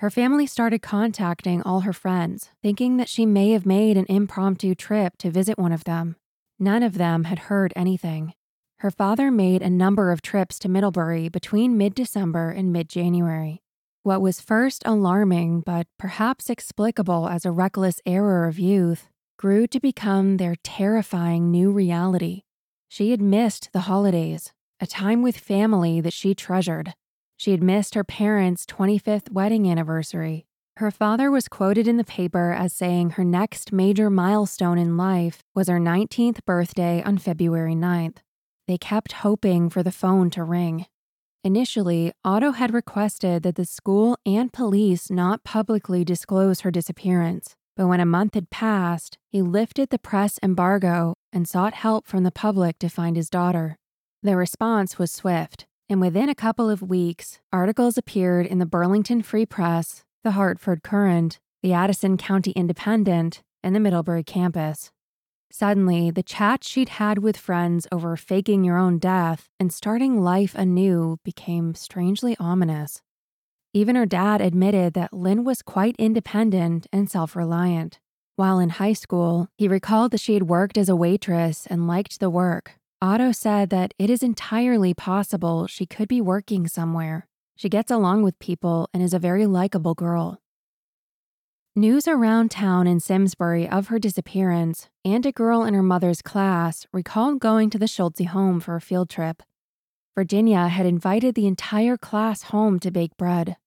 Her 0.00 0.10
family 0.10 0.46
started 0.46 0.82
contacting 0.82 1.62
all 1.62 1.80
her 1.80 1.94
friends, 1.94 2.50
thinking 2.62 2.98
that 2.98 3.08
she 3.08 3.24
may 3.24 3.52
have 3.52 3.64
made 3.64 3.96
an 3.96 4.04
impromptu 4.10 4.74
trip 4.74 5.14
to 5.16 5.30
visit 5.30 5.56
one 5.56 5.72
of 5.72 5.84
them. 5.84 6.16
None 6.58 6.82
of 6.82 6.98
them 6.98 7.24
had 7.24 7.48
heard 7.48 7.72
anything. 7.74 8.34
Her 8.86 8.90
father 8.92 9.32
made 9.32 9.62
a 9.62 9.68
number 9.68 10.12
of 10.12 10.22
trips 10.22 10.60
to 10.60 10.68
Middlebury 10.68 11.28
between 11.28 11.76
mid 11.76 11.92
December 11.92 12.50
and 12.50 12.72
mid 12.72 12.88
January. 12.88 13.60
What 14.04 14.20
was 14.20 14.40
first 14.40 14.84
alarming, 14.84 15.62
but 15.62 15.88
perhaps 15.98 16.48
explicable 16.48 17.28
as 17.28 17.44
a 17.44 17.50
reckless 17.50 18.00
error 18.06 18.46
of 18.46 18.60
youth, 18.60 19.08
grew 19.40 19.66
to 19.66 19.80
become 19.80 20.36
their 20.36 20.54
terrifying 20.62 21.50
new 21.50 21.72
reality. 21.72 22.42
She 22.88 23.10
had 23.10 23.20
missed 23.20 23.70
the 23.72 23.90
holidays, 23.90 24.52
a 24.78 24.86
time 24.86 25.20
with 25.20 25.36
family 25.36 26.00
that 26.00 26.12
she 26.12 26.32
treasured. 26.32 26.94
She 27.36 27.50
had 27.50 27.64
missed 27.64 27.96
her 27.96 28.04
parents' 28.04 28.64
25th 28.66 29.32
wedding 29.32 29.68
anniversary. 29.68 30.46
Her 30.76 30.92
father 30.92 31.28
was 31.28 31.48
quoted 31.48 31.88
in 31.88 31.96
the 31.96 32.04
paper 32.04 32.52
as 32.52 32.72
saying 32.72 33.10
her 33.10 33.24
next 33.24 33.72
major 33.72 34.10
milestone 34.10 34.78
in 34.78 34.96
life 34.96 35.42
was 35.56 35.66
her 35.66 35.80
19th 35.80 36.44
birthday 36.44 37.02
on 37.02 37.18
February 37.18 37.74
9th. 37.74 38.18
They 38.66 38.78
kept 38.78 39.12
hoping 39.12 39.70
for 39.70 39.82
the 39.82 39.92
phone 39.92 40.30
to 40.30 40.42
ring. 40.42 40.86
Initially, 41.44 42.12
Otto 42.24 42.52
had 42.52 42.74
requested 42.74 43.44
that 43.44 43.54
the 43.54 43.64
school 43.64 44.18
and 44.26 44.52
police 44.52 45.10
not 45.10 45.44
publicly 45.44 46.04
disclose 46.04 46.62
her 46.62 46.72
disappearance, 46.72 47.54
but 47.76 47.86
when 47.86 48.00
a 48.00 48.06
month 48.06 48.34
had 48.34 48.50
passed, 48.50 49.18
he 49.28 49.42
lifted 49.42 49.90
the 49.90 49.98
press 49.98 50.40
embargo 50.42 51.14
and 51.32 51.48
sought 51.48 51.74
help 51.74 52.06
from 52.06 52.24
the 52.24 52.32
public 52.32 52.78
to 52.80 52.88
find 52.88 53.16
his 53.16 53.30
daughter. 53.30 53.76
The 54.22 54.36
response 54.36 54.98
was 54.98 55.12
swift, 55.12 55.66
and 55.88 56.00
within 56.00 56.28
a 56.28 56.34
couple 56.34 56.68
of 56.68 56.82
weeks, 56.82 57.38
articles 57.52 57.96
appeared 57.96 58.46
in 58.46 58.58
the 58.58 58.66
Burlington 58.66 59.22
Free 59.22 59.46
Press, 59.46 60.02
the 60.24 60.32
Hartford 60.32 60.82
Courant, 60.82 61.38
the 61.62 61.72
Addison 61.72 62.16
County 62.16 62.50
Independent, 62.52 63.42
and 63.62 63.74
the 63.74 63.80
Middlebury 63.80 64.24
campus. 64.24 64.90
Suddenly, 65.50 66.10
the 66.10 66.22
chat 66.22 66.64
she'd 66.64 66.90
had 66.90 67.18
with 67.18 67.36
friends 67.36 67.86
over 67.90 68.16
faking 68.16 68.64
your 68.64 68.76
own 68.76 68.98
death 68.98 69.48
and 69.58 69.72
starting 69.72 70.20
life 70.20 70.54
anew 70.54 71.18
became 71.24 71.74
strangely 71.74 72.36
ominous. 72.38 73.00
Even 73.72 73.96
her 73.96 74.06
dad 74.06 74.40
admitted 74.40 74.94
that 74.94 75.12
Lynn 75.12 75.44
was 75.44 75.62
quite 75.62 75.96
independent 75.98 76.86
and 76.92 77.10
self 77.10 77.36
reliant. 77.36 78.00
While 78.36 78.58
in 78.58 78.70
high 78.70 78.92
school, 78.92 79.48
he 79.56 79.66
recalled 79.68 80.10
that 80.12 80.20
she 80.20 80.34
had 80.34 80.48
worked 80.48 80.76
as 80.76 80.88
a 80.88 80.96
waitress 80.96 81.66
and 81.66 81.86
liked 81.86 82.20
the 82.20 82.30
work. 82.30 82.74
Otto 83.00 83.32
said 83.32 83.70
that 83.70 83.94
it 83.98 84.10
is 84.10 84.22
entirely 84.22 84.94
possible 84.94 85.66
she 85.66 85.86
could 85.86 86.08
be 86.08 86.20
working 86.20 86.66
somewhere. 86.68 87.28
She 87.56 87.68
gets 87.68 87.90
along 87.90 88.22
with 88.22 88.38
people 88.38 88.88
and 88.92 89.02
is 89.02 89.14
a 89.14 89.18
very 89.18 89.46
likable 89.46 89.94
girl. 89.94 90.40
News 91.78 92.08
around 92.08 92.50
town 92.50 92.86
in 92.86 93.00
Simsbury 93.00 93.68
of 93.68 93.88
her 93.88 93.98
disappearance 93.98 94.88
and 95.04 95.26
a 95.26 95.30
girl 95.30 95.62
in 95.62 95.74
her 95.74 95.82
mother's 95.82 96.22
class 96.22 96.86
recalled 96.90 97.38
going 97.38 97.68
to 97.68 97.78
the 97.78 97.86
Schulze 97.86 98.24
home 98.28 98.60
for 98.60 98.76
a 98.76 98.80
field 98.80 99.10
trip. 99.10 99.42
Virginia 100.14 100.68
had 100.68 100.86
invited 100.86 101.34
the 101.34 101.46
entire 101.46 101.98
class 101.98 102.44
home 102.44 102.78
to 102.78 102.90
bake 102.90 103.14
bread. 103.18 103.58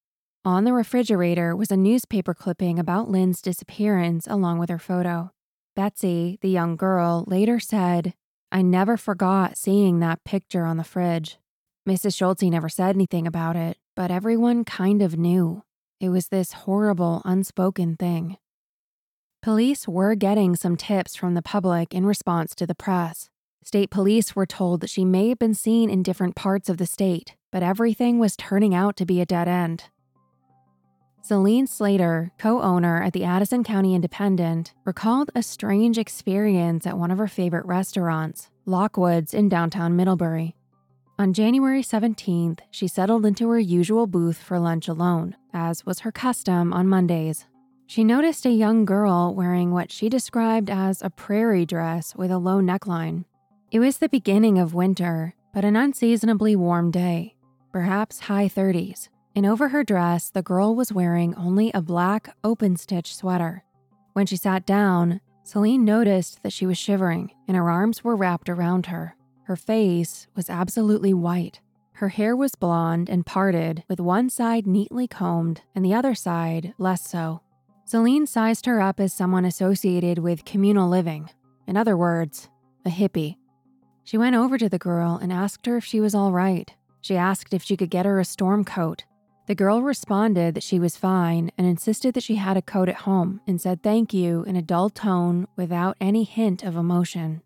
On 0.43 0.63
the 0.63 0.74
refrigerator 0.74 1.56
was 1.56 1.69
a 1.69 1.78
newspaper 1.78 2.34
clipping 2.34 2.80
about 2.80 3.12
Lynn's 3.12 3.43
disappearance 3.43 4.26
along 4.26 4.58
with 4.58 4.72
her 4.72 4.80
photo. 4.80 5.30
Betsy, 5.76 6.39
the 6.41 6.50
young 6.50 6.76
girl, 6.78 7.26
later 7.28 7.60
said, 7.60 8.15
I 8.52 8.63
never 8.63 8.98
forgot 8.98 9.56
seeing 9.56 10.00
that 10.00 10.24
picture 10.24 10.65
on 10.65 10.78
the 10.78 10.84
fridge. 10.84 11.38
Mrs. 11.88 12.17
Schulze 12.17 12.41
never 12.41 12.69
said 12.69 12.95
anything 12.95 13.28
about 13.28 13.56
it, 13.56 13.78
but 13.95 14.10
everyone 14.10 14.65
kind 14.65 15.04
of 15.04 15.15
knew. 15.15 15.62
It 16.00 16.10
was 16.10 16.30
this 16.30 16.54
horrible, 16.54 17.22
unspoken 17.26 17.98
thing. 17.98 18.38
Police 19.42 19.86
were 19.86 20.16
getting 20.16 20.56
some 20.56 20.78
tips 20.78 21.14
from 21.14 21.34
the 21.34 21.42
public 21.42 21.94
in 21.94 22.06
response 22.06 22.56
to 22.56 22.66
the 22.66 22.76
press. 22.76 23.30
State 23.66 23.90
police 23.90 24.34
were 24.34 24.46
told 24.46 24.80
that 24.80 24.90
she 24.90 25.04
may 25.04 25.28
have 25.28 25.40
been 25.40 25.54
seen 25.54 25.90
in 25.90 26.02
different 26.02 26.38
parts 26.38 26.70
of 26.70 26.78
the 26.78 26.86
state, 26.86 27.36
but 27.52 27.64
everything 27.64 28.18
was 28.18 28.38
turning 28.38 28.74
out 28.74 28.96
to 28.96 29.06
be 29.06 29.20
a 29.20 29.26
dead 29.26 29.50
end. 29.50 29.86
Celine 31.22 31.68
Slater, 31.68 32.32
co 32.40 32.62
owner 32.62 33.04
at 33.04 33.12
the 33.12 33.26
Addison 33.26 33.66
County 33.66 33.94
Independent, 33.94 34.74
recalled 34.86 35.32
a 35.36 35.44
strange 35.44 35.98
experience 35.98 36.88
at 36.88 36.98
one 36.98 37.12
of 37.12 37.18
her 37.18 37.28
favorite 37.28 37.66
restaurants, 37.66 38.50
Lockwood's 38.66 39.34
in 39.34 39.50
downtown 39.50 39.98
Middlebury. 39.98 40.56
On 41.19 41.34
January 41.34 41.84
17th, 41.84 42.60
she 42.71 42.88
settled 42.88 43.25
into 43.25 43.49
her 43.49 43.60
usual 43.60 44.08
booth 44.08 44.38
for 44.38 44.58
lunch 44.58 44.88
alone, 44.88 45.36
as 45.51 45.86
was 45.86 45.99
her 45.99 46.13
custom 46.13 46.71
on 46.71 46.88
Mondays. 46.88 47.45
She 47.88 48.05
noticed 48.05 48.45
a 48.45 48.51
young 48.51 48.86
girl 48.86 49.36
wearing 49.36 49.71
what 49.71 49.91
she 49.91 50.08
described 50.08 50.69
as 50.69 51.01
a 51.01 51.10
prairie 51.10 51.65
dress 51.65 52.15
with 52.15 52.32
a 52.32 52.38
low 52.38 52.62
neckline. 52.62 53.25
It 53.69 53.79
was 53.79 53.97
the 53.97 54.08
beginning 54.08 54.60
of 54.60 54.73
winter, 54.73 55.36
but 55.53 55.65
an 55.65 55.75
unseasonably 55.75 56.55
warm 56.55 56.89
day, 56.89 57.36
perhaps 57.73 58.21
high 58.21 58.47
30s, 58.47 59.10
and 59.36 59.45
over 59.45 59.67
her 59.67 59.84
dress, 59.84 60.29
the 60.29 60.41
girl 60.41 60.73
was 60.73 60.93
wearing 60.93 61.36
only 61.36 61.69
a 61.73 61.82
black, 61.82 62.34
open 62.45 62.77
stitch 62.77 63.13
sweater. 63.13 63.65
When 64.13 64.25
she 64.25 64.38
sat 64.38 64.65
down, 64.65 65.19
Celine 65.43 65.84
noticed 65.84 66.43
that 66.43 66.53
she 66.53 66.65
was 66.65 66.77
shivering 66.77 67.32
and 67.45 67.58
her 67.58 67.69
arms 67.69 68.05
were 68.05 68.15
wrapped 68.15 68.47
around 68.47 68.86
her. 68.86 69.17
Her 69.50 69.56
face 69.56 70.28
was 70.36 70.48
absolutely 70.48 71.12
white. 71.12 71.60
Her 71.94 72.10
hair 72.10 72.36
was 72.36 72.54
blonde 72.54 73.10
and 73.10 73.26
parted, 73.26 73.84
with 73.90 74.00
one 74.00 74.30
side 74.30 74.68
neatly 74.68 75.08
combed 75.08 75.64
and 75.74 75.84
the 75.84 75.96
other 75.96 76.14
side 76.14 76.76
less 76.78 77.10
so. 77.10 77.42
Celine 77.84 78.28
sized 78.28 78.68
her 78.68 78.80
up 78.80 79.00
as 79.00 79.12
someone 79.12 79.46
associated 79.46 80.20
with 80.20 80.46
communal 80.46 80.88
living. 80.88 81.32
In 81.66 81.78
other 81.78 81.98
words, 81.98 82.48
a 82.86 82.92
hippie. 82.92 83.38
She 84.04 84.20
went 84.20 84.36
over 84.36 84.60
to 84.60 84.70
the 84.70 84.78
girl 84.78 85.18
and 85.20 85.34
asked 85.34 85.66
her 85.66 85.78
if 85.78 85.84
she 85.84 86.00
was 86.00 86.14
all 86.14 86.32
right. 86.32 86.72
She 87.02 87.18
asked 87.18 87.52
if 87.52 87.64
she 87.64 87.76
could 87.76 87.90
get 87.90 88.06
her 88.06 88.20
a 88.20 88.26
storm 88.26 88.64
coat. 88.64 89.06
The 89.48 89.56
girl 89.56 89.82
responded 89.82 90.54
that 90.54 90.64
she 90.64 90.80
was 90.80 90.96
fine 90.96 91.50
and 91.58 91.66
insisted 91.66 92.14
that 92.14 92.24
she 92.24 92.36
had 92.36 92.56
a 92.56 92.62
coat 92.62 92.88
at 92.88 92.98
home 92.98 93.42
and 93.48 93.60
said 93.60 93.82
thank 93.82 94.14
you 94.14 94.44
in 94.44 94.56
a 94.56 94.62
dull 94.62 94.92
tone 94.92 95.48
without 95.56 95.98
any 96.00 96.24
hint 96.24 96.62
of 96.62 96.76
emotion. 96.76 97.42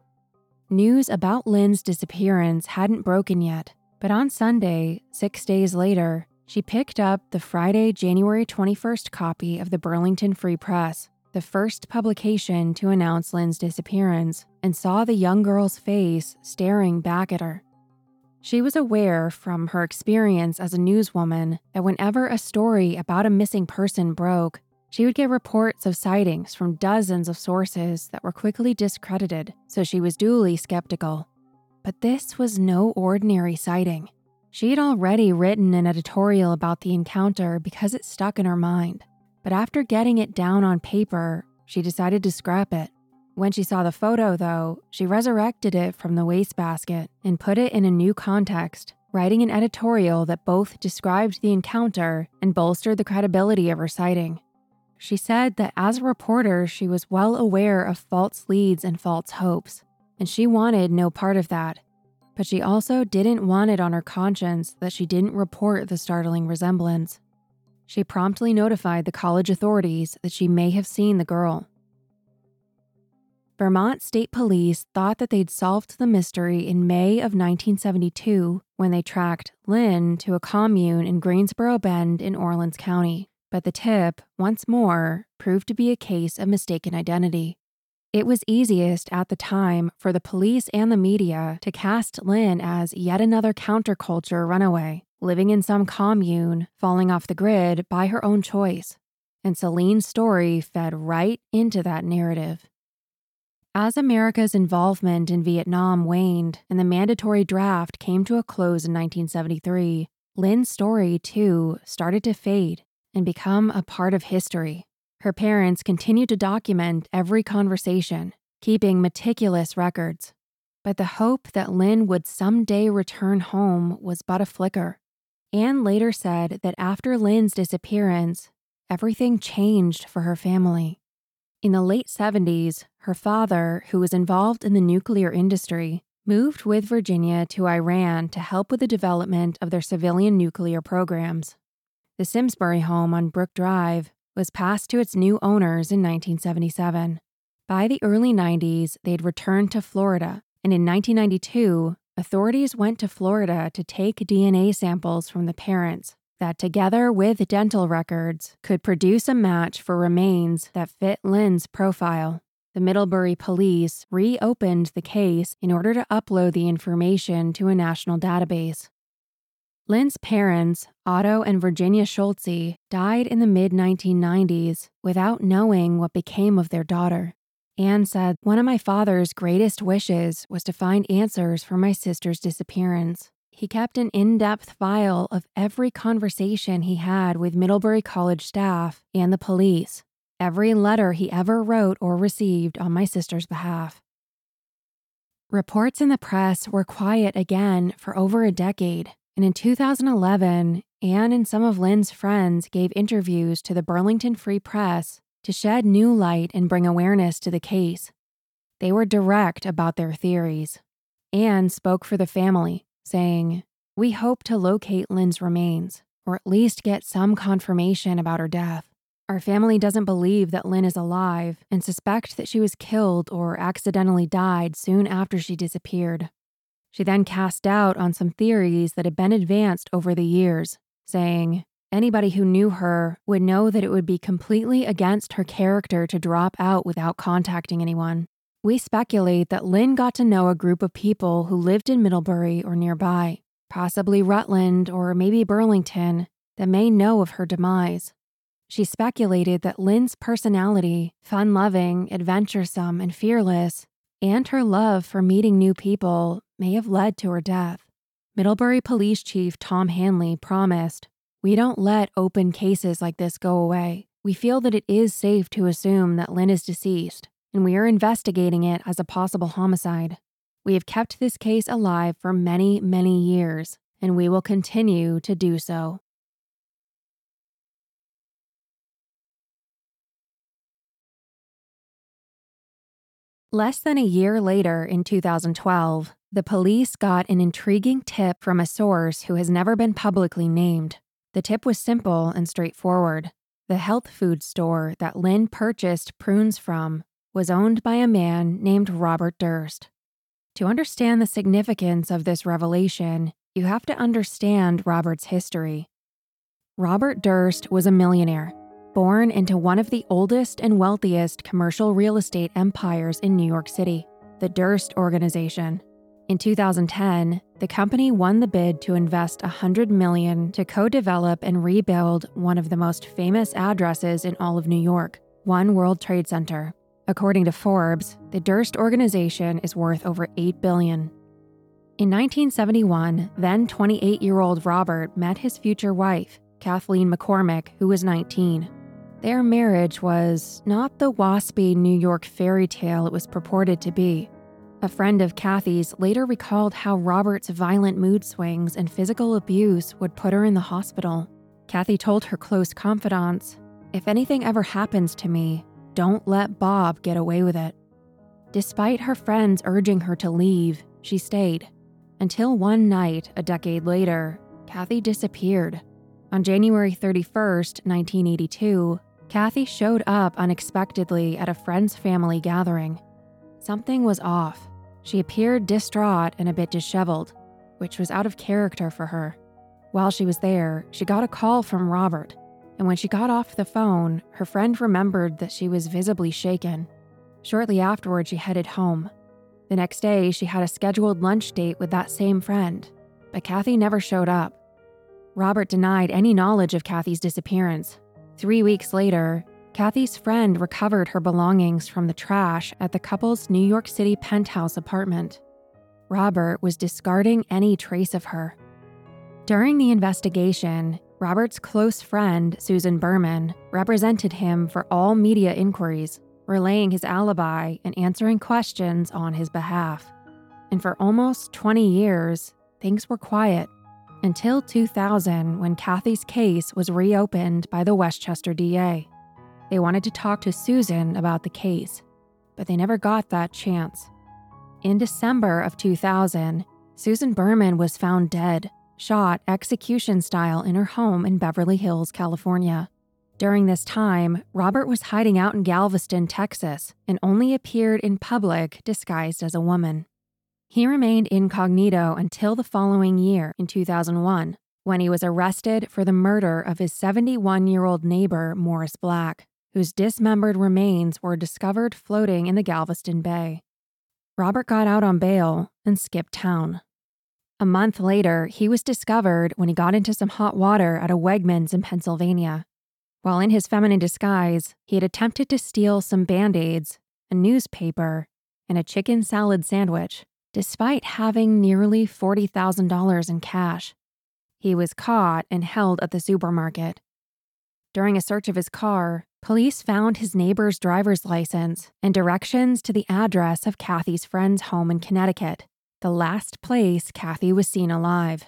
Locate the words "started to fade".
111.85-112.83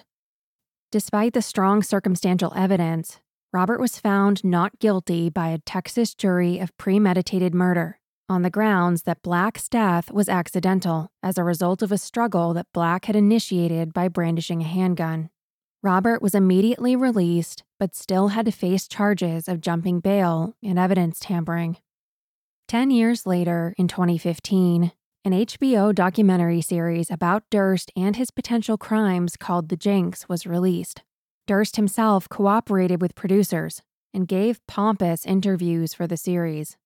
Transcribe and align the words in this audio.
Despite 0.90 1.34
the 1.34 1.42
strong 1.42 1.82
circumstantial 1.82 2.50
evidence, 2.56 3.20
Robert 3.52 3.78
was 3.78 3.98
found 3.98 4.42
not 4.42 4.78
guilty 4.78 5.28
by 5.28 5.48
a 5.48 5.58
Texas 5.58 6.14
jury 6.14 6.58
of 6.58 6.76
premeditated 6.78 7.54
murder 7.54 7.98
on 8.28 8.40
the 8.40 8.50
grounds 8.50 9.02
that 9.02 9.22
Black's 9.22 9.68
death 9.68 10.10
was 10.10 10.30
accidental 10.30 11.10
as 11.22 11.36
a 11.36 11.44
result 11.44 11.82
of 11.82 11.92
a 11.92 11.98
struggle 11.98 12.54
that 12.54 12.72
Black 12.72 13.04
had 13.04 13.14
initiated 13.14 13.92
by 13.92 14.08
brandishing 14.08 14.62
a 14.62 14.64
handgun. 14.66 15.28
Robert 15.82 16.22
was 16.22 16.34
immediately 16.34 16.96
released, 16.96 17.62
but 17.78 17.94
still 17.94 18.28
had 18.28 18.46
to 18.46 18.52
face 18.52 18.88
charges 18.88 19.48
of 19.48 19.60
jumping 19.60 20.00
bail 20.00 20.54
and 20.62 20.78
evidence 20.78 21.18
tampering. 21.20 21.76
Ten 22.68 22.90
years 22.90 23.26
later, 23.26 23.74
in 23.78 23.88
2015, 23.88 24.92
an 25.24 25.32
HBO 25.32 25.94
documentary 25.94 26.60
series 26.60 27.10
about 27.10 27.44
Durst 27.50 27.90
and 27.96 28.16
his 28.16 28.30
potential 28.30 28.78
crimes 28.78 29.36
called 29.36 29.68
The 29.68 29.76
Jinx 29.76 30.28
was 30.28 30.46
released. 30.46 31.02
Durst 31.46 31.76
himself 31.76 32.28
cooperated 32.28 33.00
with 33.00 33.14
producers 33.14 33.82
and 34.14 34.28
gave 34.28 34.64
pompous 34.66 35.26
interviews 35.26 35.94
for 35.94 36.06
the 36.06 36.16
series. 36.16 36.76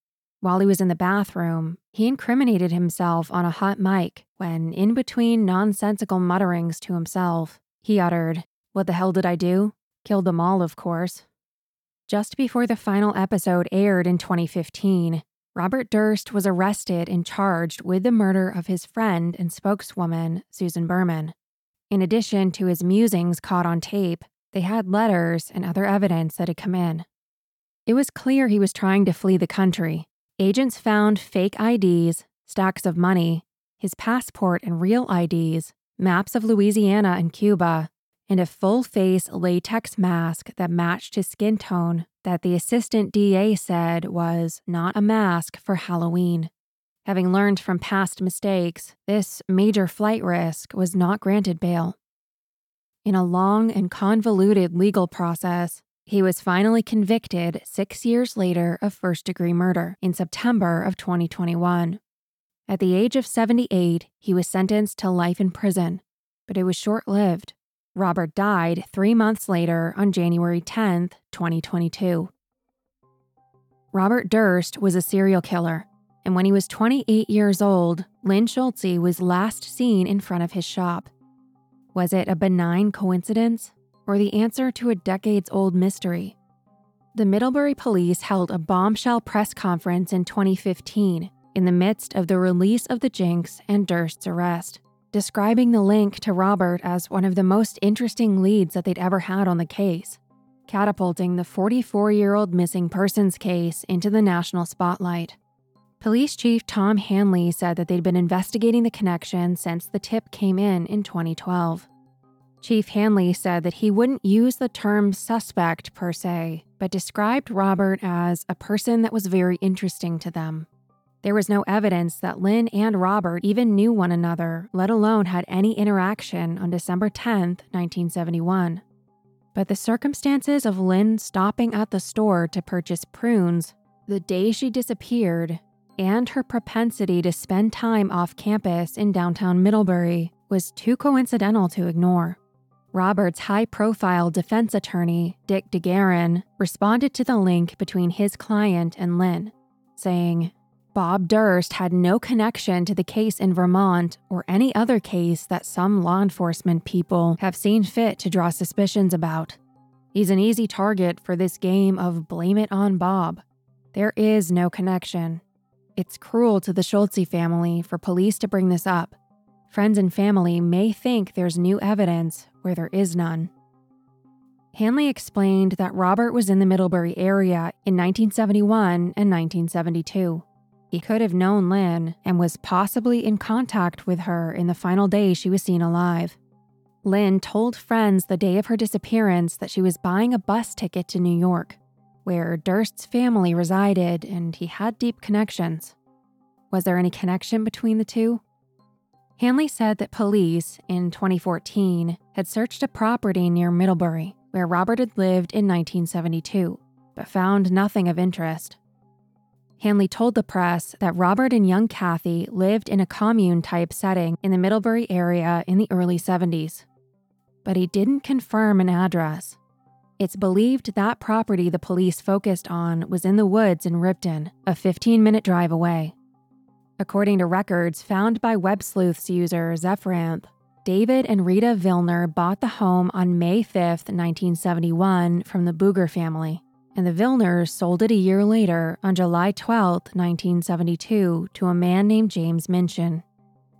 While 0.41 0.59
he 0.61 0.67
was 0.67 0.81
in 0.81 0.89
the 0.89 0.95
bathroom, 0.95 1.77
he 1.93 2.07
incriminated 2.09 2.73
himself 2.73 3.31
on 3.31 3.45
a 3.45 3.51
hot 3.51 3.79
mic 3.79 4.25
when, 4.39 4.73
in 4.73 4.95
between 4.95 5.45
nonsensical 5.45 6.19
mutterings 6.19 6.81
to 6.81 6.95
himself, 6.95 7.61
he 7.83 8.01
uttered, 8.01 8.45
What 8.73 8.87
the 8.87 8.95
hell 8.95 9.13
did 9.13 9.27
I 9.27 9.37
do? 9.37 9.75
Killed 10.05 10.25
them 10.25 10.41
all, 10.41 10.63
of 10.63 10.77
course. 10.77 11.25
Just 12.09 12.37
before 12.37 12.67
the 12.67 12.77
final 12.77 13.17
episode 13.17 13.69
aired 13.71 14.07
in 14.07 14.19
2015, 14.19 15.23
Robert 15.55 15.91
Durst 15.91 16.33
was 16.33 16.47
arrested 16.47 17.09
and 17.09 17.27
charged 17.27 17.83
with 17.83 18.03
the 18.03 18.11
murder 18.11 18.49
of 18.49 18.67
his 18.67 18.87
friend 18.87 19.37
and 19.39 19.53
spokeswoman, 19.53 20.43
Susan 20.51 20.87
Berman. 20.87 21.35
In 21.91 22.03
addition 22.03 22.51
to 22.53 22.67
his 22.67 22.85
musings 22.85 23.41
caught 23.41 23.67
on 23.67 23.81
tape, 23.81 24.25
they 24.53 24.61
had 24.61 24.89
letters 24.89 25.51
and 25.53 25.65
other 25.65 25.85
evidence 25.85 26.37
that 26.37 26.49
had 26.49 26.57
come 26.57 26.75
in. 26.75 27.05
It 27.87 27.95
was 27.95 28.11
clear 28.11 28.49
he 28.49 28.59
was 28.59 28.73
trying 28.73 29.05
to 29.05 29.13
flee 29.13 29.37
the 29.37 29.47
country. 29.47 30.07
Agents 30.39 30.79
found 30.79 31.19
fake 31.19 31.57
IDs, 31.61 32.25
stacks 32.47 32.87
of 32.87 32.97
money, 32.97 33.45
his 33.79 33.95
passport 33.95 34.63
and 34.63 34.81
real 34.81 35.09
IDs, 35.11 35.73
maps 35.99 36.35
of 36.35 36.45
Louisiana 36.45 37.17
and 37.19 37.33
Cuba, 37.33 37.91
and 38.31 38.39
a 38.39 38.47
full 38.47 38.85
face 38.85 39.29
latex 39.33 39.99
mask 39.99 40.51
that 40.57 40.71
matched 40.71 41.17
his 41.17 41.27
skin 41.27 41.59
tone 41.59 42.07
that 42.23 42.43
the 42.43 42.55
assistant 42.55 43.11
DA 43.11 43.57
said 43.57 44.05
was 44.05 44.63
not 44.69 44.97
a 44.97 45.03
mask 45.03 45.59
for 45.59 45.75
Halloween. 45.75 46.49
Having 47.07 47.33
learned 47.33 47.59
from 47.59 47.81
past 47.81 48.23
mistakes, 48.23 48.95
this 49.09 49.43
major 49.49 49.89
flight 49.89 50.23
risk 50.23 50.73
was 50.75 50.95
not 50.95 51.19
granted 51.19 51.59
bail. 51.59 51.97
In 53.05 53.17
a 53.17 53.25
long 53.25 53.71
and 53.73 53.91
convoluted 53.91 54.77
legal 54.77 55.09
process, 55.09 55.83
he 56.05 56.23
was 56.23 56.41
finally 56.41 56.83
convicted 56.83 57.63
six 57.65 58.05
years 58.05 58.37
later 58.37 58.79
of 58.81 58.95
first 58.95 59.25
degree 59.25 59.53
murder 59.53 59.97
in 60.01 60.15
September 60.15 60.83
of 60.83 60.97
2021. 60.97 61.99
At 62.69 62.79
the 62.79 62.95
age 62.95 63.17
of 63.17 63.27
78, 63.27 64.07
he 64.19 64.33
was 64.33 64.47
sentenced 64.47 64.99
to 64.99 65.11
life 65.11 65.41
in 65.41 65.51
prison, 65.51 66.01
but 66.47 66.57
it 66.57 66.63
was 66.63 66.77
short 66.77 67.09
lived. 67.09 67.55
Robert 67.95 68.35
died 68.35 68.85
three 68.93 69.15
months 69.15 69.49
later 69.49 69.95
on 69.97 70.13
January 70.13 70.61
10, 70.61 71.11
2022. 71.33 72.29
Robert 73.93 74.29
Durst 74.29 74.79
was 74.79 74.95
a 74.95 75.03
serial 75.03 75.43
killer, 75.43 75.87
and 76.25 76.35
when 76.35 76.45
he 76.45 76.53
was 76.53 76.69
28 76.69 77.29
years 77.29 77.61
old, 77.61 78.05
Lynn 78.23 78.47
Schulze 78.47 78.99
was 78.99 79.21
last 79.21 79.65
seen 79.65 80.07
in 80.07 80.21
front 80.21 80.45
of 80.45 80.53
his 80.53 80.65
shop. 80.65 81.11
Was 81.95 82.13
it 82.13 82.29
a 82.29 82.37
benign 82.37 82.93
coincidence? 82.93 83.73
or 84.11 84.19
the 84.19 84.35
answer 84.35 84.73
to 84.73 84.91
a 84.91 84.95
decades 84.97 85.49
old 85.53 85.73
mystery. 85.73 86.37
The 87.15 87.25
Middlebury 87.25 87.77
police 87.77 88.23
held 88.23 88.51
a 88.51 88.59
bombshell 88.59 89.21
press 89.21 89.55
conference 89.55 90.13
in 90.13 90.25
2015 90.25 91.31
in 91.55 91.65
the 91.65 91.71
midst 91.71 92.17
of 92.17 92.27
the 92.27 92.37
release 92.37 92.87
of 92.87 92.99
the 92.99 93.09
Jinx 93.09 93.61
and 93.69 93.87
Durst's 93.87 94.27
arrest, 94.27 94.81
describing 95.13 95.73
the 95.73 95.83
link 95.83 96.21
to 96.21 96.33
Robert 96.33 96.81
as 96.85 97.11
one 97.11 97.25
of 97.25 97.35
the 97.35 97.43
most 97.43 97.79
interesting 97.83 98.43
leads 98.43 98.75
that 98.75 98.85
they'd 98.85 98.99
ever 98.99 99.21
had 99.21 99.49
on 99.49 99.59
the 99.59 99.67
case, 99.67 100.19
catapulting 100.67 101.37
the 101.37 101.45
44 101.45 102.13
year 102.13 102.35
old 102.35 102.55
missing 102.55 102.89
persons 102.89 103.37
case 103.37 103.85
into 103.89 104.11
the 104.11 104.23
national 104.23 104.67
spotlight. 104.67 105.37
Police 106.01 106.37
Chief 106.37 106.65
Tom 106.65 106.97
Hanley 106.97 107.51
said 107.51 107.77
that 107.77 107.89
they'd 107.89 108.03
been 108.03 108.17
investigating 108.17 108.85
the 108.85 108.91
connection 108.91 109.57
since 109.57 109.87
the 109.87 109.99
tip 109.99 110.31
came 110.31 110.59
in 110.59 110.87
in 110.87 111.03
2012. 111.03 111.87
Chief 112.63 112.89
Hanley 112.89 113.33
said 113.33 113.63
that 113.65 113.75
he 113.75 113.91
wouldn't 113.91 114.25
use 114.25 114.57
the 114.57 114.69
term 114.69 115.13
suspect 115.13 115.95
per 115.95 116.13
se, 116.13 116.65
but 116.79 116.91
described 116.91 117.51
Robert 117.51 118.01
as 118.03 118.45
a 118.49 118.55
person 118.55 119.03
that 119.03 119.13
was 119.13 119.27
very 119.27 119.57
interesting 119.57 120.19
to 120.21 120.31
them. 120.31 120.67
There 121.23 121.35
was 121.35 121.49
no 121.51 121.63
evidence 121.67 122.17
that 122.17 122.41
Lynn 122.41 122.69
and 122.69 123.01
Robert 123.01 123.45
even 123.45 123.75
knew 123.75 123.93
one 123.93 124.11
another, 124.11 124.71
let 124.73 124.89
alone 124.89 125.27
had 125.27 125.45
any 125.49 125.77
interaction 125.79 126.57
on 126.57 126.71
December 126.71 127.11
10, 127.11 127.59
1971. 127.73 128.81
But 129.55 129.69
the 129.69 129.77
circumstances 129.77 130.65
of 130.65 130.79
Lynn 130.79 131.19
stopping 131.19 131.75
at 131.75 131.91
the 131.91 132.01
store 132.01 132.49
to 132.49 132.63
purchase 132.63 133.05
prunes 133.05 133.75
the 134.09 134.21
day 134.21 134.51
she 134.51 134.71
disappeared 134.71 135.61
and 135.99 136.31
her 136.31 136.43
propensity 136.43 137.21
to 137.21 137.31
spend 137.31 137.73
time 137.73 138.11
off 138.11 138.35
campus 138.35 138.97
in 138.97 139.13
downtown 139.13 139.63
Middlebury 139.63 140.33
was 140.49 140.71
too 140.73 140.97
coincidental 140.97 141.69
to 141.69 141.87
ignore. 141.87 142.39
Robert's 142.93 143.41
high 143.41 143.67
profile 143.67 144.31
defense 144.31 144.75
attorney, 144.75 145.37
Dick 145.47 145.71
DeGuerin, 145.71 146.43
responded 146.59 147.13
to 147.15 147.25
the 147.25 147.37
link 147.37 147.77
between 147.77 148.11
his 148.11 148.35
client 148.35 148.97
and 148.99 149.19
Lynn, 149.19 149.53
saying, 149.95 150.53
Bob 150.93 151.29
Durst 151.29 151.75
had 151.75 151.93
no 151.93 152.19
connection 152.19 152.85
to 152.85 152.95
the 152.95 153.05
case 153.05 153.39
in 153.39 153.55
Vermont 153.55 154.19
or 154.29 154.45
any 154.49 154.75
other 154.75 154.99
case 154.99 155.47
that 155.47 155.65
some 155.65 156.03
law 156.03 156.21
enforcement 156.21 156.85
people 156.85 157.37
have 157.41 157.55
seen 157.55 157.85
fit 157.85 158.19
to 158.19 158.31
draw 158.31 158.51
suspicions 158.51 159.15
about. 159.15 159.57
He's 160.13 160.31
an 160.31 160.39
easy 160.39 160.67
target 160.67 161.21
for 161.21 161.37
this 161.37 161.59
game 161.59 161.99
of 161.99 162.27
blame 162.27 162.59
it 162.59 162.73
on 162.73 162.99
Bob. 162.99 163.41
There 163.95 164.13
is 164.17 164.51
no 164.51 164.69
connection. 164.69 165.41
It's 165.97 166.19
cruel 166.19 166.61
to 166.63 166.73
the 166.73 166.83
Schulze 166.83 167.29
family 167.29 167.83
for 167.83 167.99
police 167.99 168.39
to 168.41 168.49
bring 168.49 168.69
this 168.69 168.87
up, 168.87 169.15
Friends 169.71 169.99
and 169.99 170.13
family 170.13 170.61
may 170.61 170.91
think 170.91 171.35
there's 171.35 171.57
new 171.57 171.81
evidence 171.81 172.49
where 172.63 172.75
there 172.75 172.91
is 172.93 173.15
none. 173.15 173.51
Hanley 174.75 175.07
explained 175.07 175.73
that 175.73 175.95
Robert 175.95 176.33
was 176.33 176.51
in 176.51 176.59
the 176.59 176.67
Middlebury 176.67 177.17
area 177.17 177.73
in 177.87 177.97
1971 177.97 179.15
and 179.17 179.31
1972. 179.31 180.43
He 180.91 180.99
could 180.99 181.21
have 181.21 181.33
known 181.33 181.69
Lynn 181.69 182.17
and 182.25 182.39
was 182.39 182.57
possibly 182.57 183.25
in 183.25 183.39
contact 183.39 184.09
with 184.09 184.21
her 184.21 184.53
in 184.53 184.67
the 184.67 184.75
final 184.75 185.07
day 185.07 185.35
she 185.35 185.49
was 185.49 185.63
seen 185.63 185.83
alive. 185.83 186.37
Lynn 187.05 187.39
told 187.39 187.77
friends 187.77 188.27
the 188.27 188.37
day 188.37 188.59
of 188.59 188.67
her 188.67 188.77
disappearance 188.77 189.57
that 189.57 189.71
she 189.71 189.81
was 189.81 189.97
buying 189.97 190.35
a 190.35 190.39
bus 190.39 190.75
ticket 190.75 191.07
to 191.09 191.21
New 191.21 191.39
York, 191.39 191.77
where 192.25 192.57
Durst's 192.57 193.07
family 193.07 193.55
resided 193.55 194.25
and 194.25 194.57
he 194.57 194.67
had 194.67 194.99
deep 194.99 195.21
connections. 195.21 195.95
Was 196.73 196.83
there 196.83 196.99
any 196.99 197.11
connection 197.11 197.63
between 197.63 197.99
the 197.99 198.05
two? 198.05 198.41
Hanley 199.39 199.69
said 199.69 199.99
that 199.99 200.11
police, 200.11 200.79
in 200.89 201.11
2014, 201.13 202.19
had 202.35 202.49
searched 202.49 202.83
a 202.83 202.89
property 202.89 203.49
near 203.49 203.71
Middlebury, 203.71 204.35
where 204.51 204.67
Robert 204.67 204.99
had 204.99 205.17
lived 205.17 205.53
in 205.53 205.67
1972, 205.67 206.79
but 207.15 207.29
found 207.29 207.73
nothing 207.73 208.09
of 208.09 208.19
interest. 208.19 208.77
Hanley 209.81 210.09
told 210.09 210.35
the 210.35 210.43
press 210.43 210.95
that 211.01 211.17
Robert 211.17 211.55
and 211.55 211.67
young 211.67 211.89
Kathy 211.89 212.47
lived 212.51 212.91
in 212.91 213.01
a 213.01 213.07
commune 213.07 213.63
type 213.63 213.95
setting 213.95 214.37
in 214.43 214.51
the 214.51 214.59
Middlebury 214.59 215.11
area 215.11 215.65
in 215.67 215.79
the 215.79 215.89
early 215.91 216.19
70s. 216.19 216.85
But 217.65 217.77
he 217.77 217.87
didn't 217.87 218.21
confirm 218.21 218.81
an 218.81 218.91
address. 218.91 219.57
It's 220.19 220.37
believed 220.37 220.95
that 220.95 221.19
property 221.19 221.71
the 221.71 221.79
police 221.79 222.21
focused 222.21 222.71
on 222.71 223.09
was 223.09 223.25
in 223.25 223.37
the 223.37 223.47
woods 223.47 223.87
in 223.87 223.97
Ripton, 223.97 224.51
a 224.67 224.75
15 224.75 225.23
minute 225.23 225.45
drive 225.45 225.73
away. 225.73 226.15
According 226.99 227.39
to 227.39 227.47
records 227.47 228.03
found 228.03 228.43
by 228.43 228.57
Web 228.57 228.83
Sleuths 228.83 229.31
user 229.31 229.75
Zephyranth, 229.77 230.45
David 230.85 231.25
and 231.25 231.47
Rita 231.47 231.75
Vilner 231.75 232.27
bought 232.27 232.61
the 232.61 232.67
home 232.67 233.11
on 233.15 233.39
May 233.39 233.63
5, 233.63 233.75
1971, 233.75 235.45
from 235.45 235.65
the 235.65 235.73
Booger 235.73 236.11
family, 236.11 236.63
and 236.97 237.07
the 237.07 237.13
Vilners 237.13 237.71
sold 237.71 238.03
it 238.03 238.11
a 238.11 238.15
year 238.15 238.45
later 238.45 238.99
on 239.03 239.15
July 239.15 239.53
12, 239.53 240.15
1972, 240.15 241.49
to 241.55 241.67
a 241.67 241.75
man 241.75 242.07
named 242.07 242.31
James 242.31 242.69
Minchin. 242.69 243.23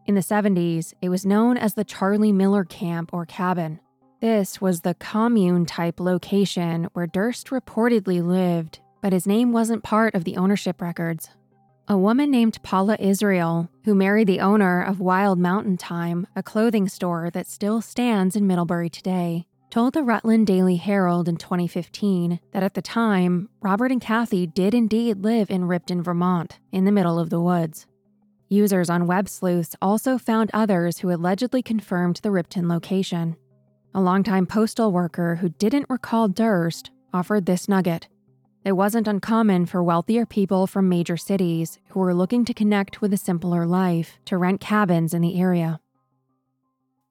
In 0.07 0.15
the 0.15 0.21
70s, 0.21 0.95
it 1.01 1.09
was 1.09 1.27
known 1.27 1.57
as 1.57 1.75
the 1.75 1.85
Charlie 1.85 2.33
Miller 2.33 2.65
Camp 2.65 3.11
or 3.13 3.27
Cabin. 3.27 3.81
This 4.21 4.61
was 4.61 4.81
the 4.81 4.95
commune 4.95 5.67
type 5.67 6.01
location 6.01 6.89
where 6.93 7.07
Durst 7.07 7.49
reportedly 7.49 8.23
lived, 8.23 8.81
but 9.01 9.13
his 9.13 9.27
name 9.27 9.53
wasn't 9.53 9.83
part 9.83 10.15
of 10.15 10.25
the 10.25 10.37
ownership 10.37 10.83
records. 10.83 11.31
A 11.89 11.99
woman 11.99 12.31
named 12.31 12.63
Paula 12.63 12.97
Israel, 13.01 13.69
who 13.85 13.95
married 13.95 14.29
the 14.29 14.41
owner 14.41 14.83
of 14.83 15.01
Wild 15.01 15.39
Mountain 15.39 15.77
Time, 15.77 16.27
a 16.37 16.43
clothing 16.43 16.87
store 16.89 17.31
that 17.31 17.49
still 17.49 17.81
stands 17.81 18.37
in 18.37 18.47
Middlebury 18.47 18.89
today, 18.89 19.47
told 19.71 19.95
the 19.95 20.03
Rutland 20.03 20.47
Daily 20.47 20.77
Herald 20.77 21.29
in 21.29 21.37
2015 21.37 22.41
that 22.53 22.63
at 22.63 22.75
the 22.75 22.83
time, 22.83 23.49
Robert 23.61 23.93
and 23.93 24.01
Kathy 24.01 24.47
did 24.47 24.75
indeed 24.75 25.25
live 25.25 25.51
in 25.51 25.65
Ripton, 25.65 26.03
Vermont, 26.03 26.59
in 26.73 26.85
the 26.85 26.93
middle 26.93 27.19
of 27.19 27.31
the 27.31 27.41
woods. 27.41 27.87
Users 28.49 28.91
on 28.91 29.07
Web 29.07 29.29
Sleuths 29.29 29.77
also 29.81 30.19
found 30.19 30.51
others 30.53 30.99
who 30.99 31.11
allegedly 31.11 31.63
confirmed 31.63 32.21
the 32.23 32.31
Ripton 32.31 32.69
location. 32.69 33.37
A 33.95 34.01
longtime 34.01 34.47
postal 34.47 34.93
worker 34.93 35.37
who 35.37 35.49
didn't 35.49 35.87
recall 35.89 36.29
Durst 36.29 36.91
offered 37.13 37.47
this 37.47 37.69
nugget 37.69 38.09
it 38.63 38.73
wasn't 38.73 39.09
uncommon 39.09 39.65
for 39.65 39.83
wealthier 39.83 40.27
people 40.27 40.67
from 40.67 40.87
major 40.87 41.17
cities 41.17 41.79
who 41.89 42.01
were 42.01 42.13
looking 42.13 42.45
to 42.45 42.53
connect 42.53 43.01
with 43.01 43.11
a 43.15 43.17
simpler 43.17 43.67
life 43.67 44.19
to 44.27 44.37
rent 44.37 44.61
cabins 44.61 45.15
in 45.15 45.23
the 45.23 45.41
area. 45.41 45.81